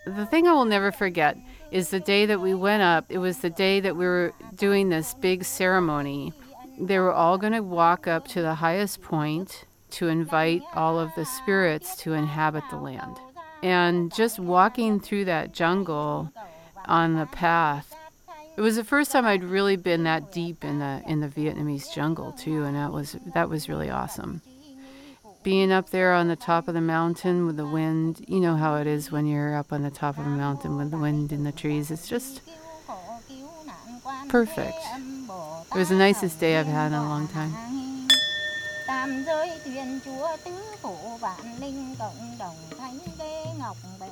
The 0.05 0.27
thing 0.31 0.47
I 0.47 0.53
will 0.53 0.65
never 0.65 0.91
forget 0.91 1.37
is 1.71 1.91
the 1.91 2.01
day 2.01 2.27
that 2.27 2.41
we 2.41 2.55
went 2.55 2.83
up. 2.83 3.05
It 3.09 3.19
was 3.19 3.39
the 3.39 3.51
day 3.51 3.81
that 3.81 3.97
we 3.97 4.05
were 4.05 4.33
doing 4.59 4.89
this 4.89 5.15
big 5.15 5.45
ceremony. 5.45 6.33
They 6.77 6.99
were 6.99 7.13
all 7.13 7.39
going 7.39 7.53
to 7.53 7.63
walk 7.63 8.09
up 8.09 8.27
to 8.29 8.43
the 8.43 8.55
highest 8.55 9.01
point 9.01 9.65
to 9.91 10.09
invite 10.09 10.63
all 10.75 10.99
of 10.99 11.11
the 11.15 11.25
spirits 11.25 11.95
to 12.03 12.15
inhabit 12.15 12.65
the 12.71 12.79
land. 12.79 13.17
And 13.63 14.13
just 14.13 14.41
walking 14.41 14.99
through 14.99 15.27
that 15.27 15.53
jungle 15.53 16.33
on 16.87 17.15
the 17.15 17.27
path, 17.27 17.92
it 18.57 18.61
was 18.61 18.77
the 18.77 18.85
first 18.85 19.11
time 19.13 19.25
I'd 19.25 19.45
really 19.45 19.77
been 19.77 20.05
that 20.05 20.33
deep 20.33 20.65
in 20.65 20.79
the 20.79 21.03
in 21.07 21.21
the 21.21 21.29
Vietnamese 21.29 21.93
jungle 21.95 22.33
too, 22.33 22.65
and 22.65 22.77
that 22.77 22.93
was 22.93 23.17
that 23.35 23.49
was 23.49 23.69
really 23.69 23.91
awesome. 23.91 24.43
Being 25.43 25.73
up 25.73 25.91
there 25.91 26.13
on 26.13 26.29
the 26.29 26.37
top 26.37 26.69
of 26.69 26.75
the 26.75 26.81
mountain 26.81 27.47
with 27.47 27.57
the 27.57 27.67
wind, 27.67 28.25
you 28.29 28.39
know 28.39 28.57
how 28.57 28.77
it 28.77 28.87
is 28.87 29.11
when 29.11 29.27
you're 29.27 29.57
up 29.57 29.73
on 29.73 29.83
the 29.83 29.91
top 29.91 30.19
of 30.19 30.27
a 30.27 30.31
mountain 30.31 30.77
with 30.77 30.91
the 30.91 30.99
wind 30.99 31.33
in 31.33 31.43
the 31.43 31.53
trees. 31.53 31.91
It's 31.91 32.09
just 32.09 32.43
perfect. 34.29 34.79
It 35.75 35.79
was 35.79 35.89
the 35.89 35.97
nicest 35.97 36.39
day 36.39 36.59
I've 36.59 36.67
had 36.67 36.89
in 36.89 36.95
a 36.95 37.03
long 37.03 37.27
time. 37.29 37.53
tam 38.87 39.25
giới 39.27 39.51
thuyền 39.65 40.01
chúa 40.05 40.37
tứ 40.45 40.51
phủ 40.83 41.17
vạn 41.21 41.61
linh 41.61 41.95
cộng 41.99 42.37
đồng 42.39 42.57
thánh 42.79 42.99
đế 43.19 43.45
ngọc 43.59 43.77
bệ 44.01 44.07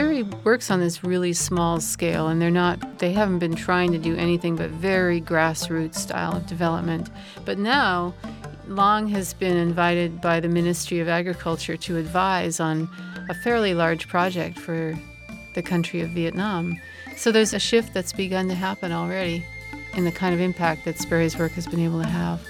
SPERI 0.00 0.22
works 0.44 0.70
on 0.70 0.80
this 0.80 1.04
really 1.04 1.34
small 1.34 1.78
scale, 1.78 2.28
and 2.28 2.40
they're 2.40 2.50
not, 2.50 3.00
they 3.00 3.12
haven't 3.12 3.38
been 3.38 3.54
trying 3.54 3.92
to 3.92 3.98
do 3.98 4.16
anything 4.16 4.56
but 4.56 4.70
very 4.70 5.20
grassroots 5.20 5.96
style 5.96 6.34
of 6.34 6.46
development. 6.46 7.10
But 7.44 7.58
now, 7.58 8.14
Lanh 8.66 9.10
has 9.10 9.34
been 9.34 9.58
invited 9.58 10.22
by 10.22 10.40
the 10.40 10.48
Ministry 10.48 11.00
of 11.00 11.08
Agriculture 11.10 11.76
to 11.76 11.98
advise 11.98 12.60
on 12.60 12.88
a 13.28 13.34
fairly 13.34 13.74
large 13.74 14.08
project 14.08 14.58
for 14.58 14.98
the 15.54 15.60
country 15.60 16.00
of 16.00 16.08
Vietnam. 16.12 16.80
So 17.18 17.30
there's 17.30 17.52
a 17.52 17.58
shift 17.58 17.92
that's 17.92 18.14
begun 18.14 18.48
to 18.48 18.54
happen 18.54 18.92
already 18.92 19.44
in 19.96 20.06
the 20.06 20.12
kind 20.12 20.34
of 20.34 20.40
impact 20.40 20.86
that 20.86 20.96
SPERI's 20.96 21.36
work 21.36 21.52
has 21.52 21.66
been 21.66 21.80
able 21.80 22.00
to 22.00 22.08
have. 22.08 22.40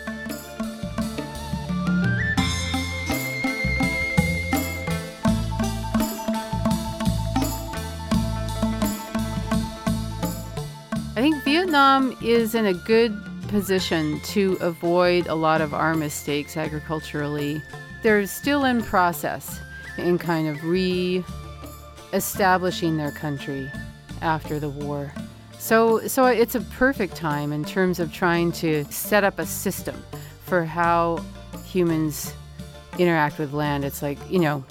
Vietnam 11.70 12.16
is 12.20 12.56
in 12.56 12.66
a 12.66 12.74
good 12.74 13.16
position 13.46 14.18
to 14.22 14.58
avoid 14.60 15.28
a 15.28 15.36
lot 15.36 15.60
of 15.60 15.72
our 15.72 15.94
mistakes 15.94 16.56
agriculturally. 16.56 17.62
They're 18.02 18.26
still 18.26 18.64
in 18.64 18.82
process 18.82 19.60
in 19.96 20.18
kind 20.18 20.48
of 20.48 20.64
re 20.64 21.24
establishing 22.12 22.96
their 22.96 23.12
country 23.12 23.70
after 24.20 24.58
the 24.58 24.68
war. 24.68 25.12
So 25.60 26.08
so 26.08 26.26
it's 26.26 26.56
a 26.56 26.60
perfect 26.60 27.14
time 27.14 27.52
in 27.52 27.64
terms 27.64 28.00
of 28.00 28.12
trying 28.12 28.50
to 28.54 28.84
set 28.86 29.22
up 29.22 29.38
a 29.38 29.46
system 29.46 29.94
for 30.46 30.64
how 30.64 31.24
humans 31.64 32.34
interact 32.98 33.38
with 33.38 33.52
land. 33.52 33.84
It's 33.84 34.02
like, 34.02 34.18
you 34.28 34.40
know, 34.40 34.64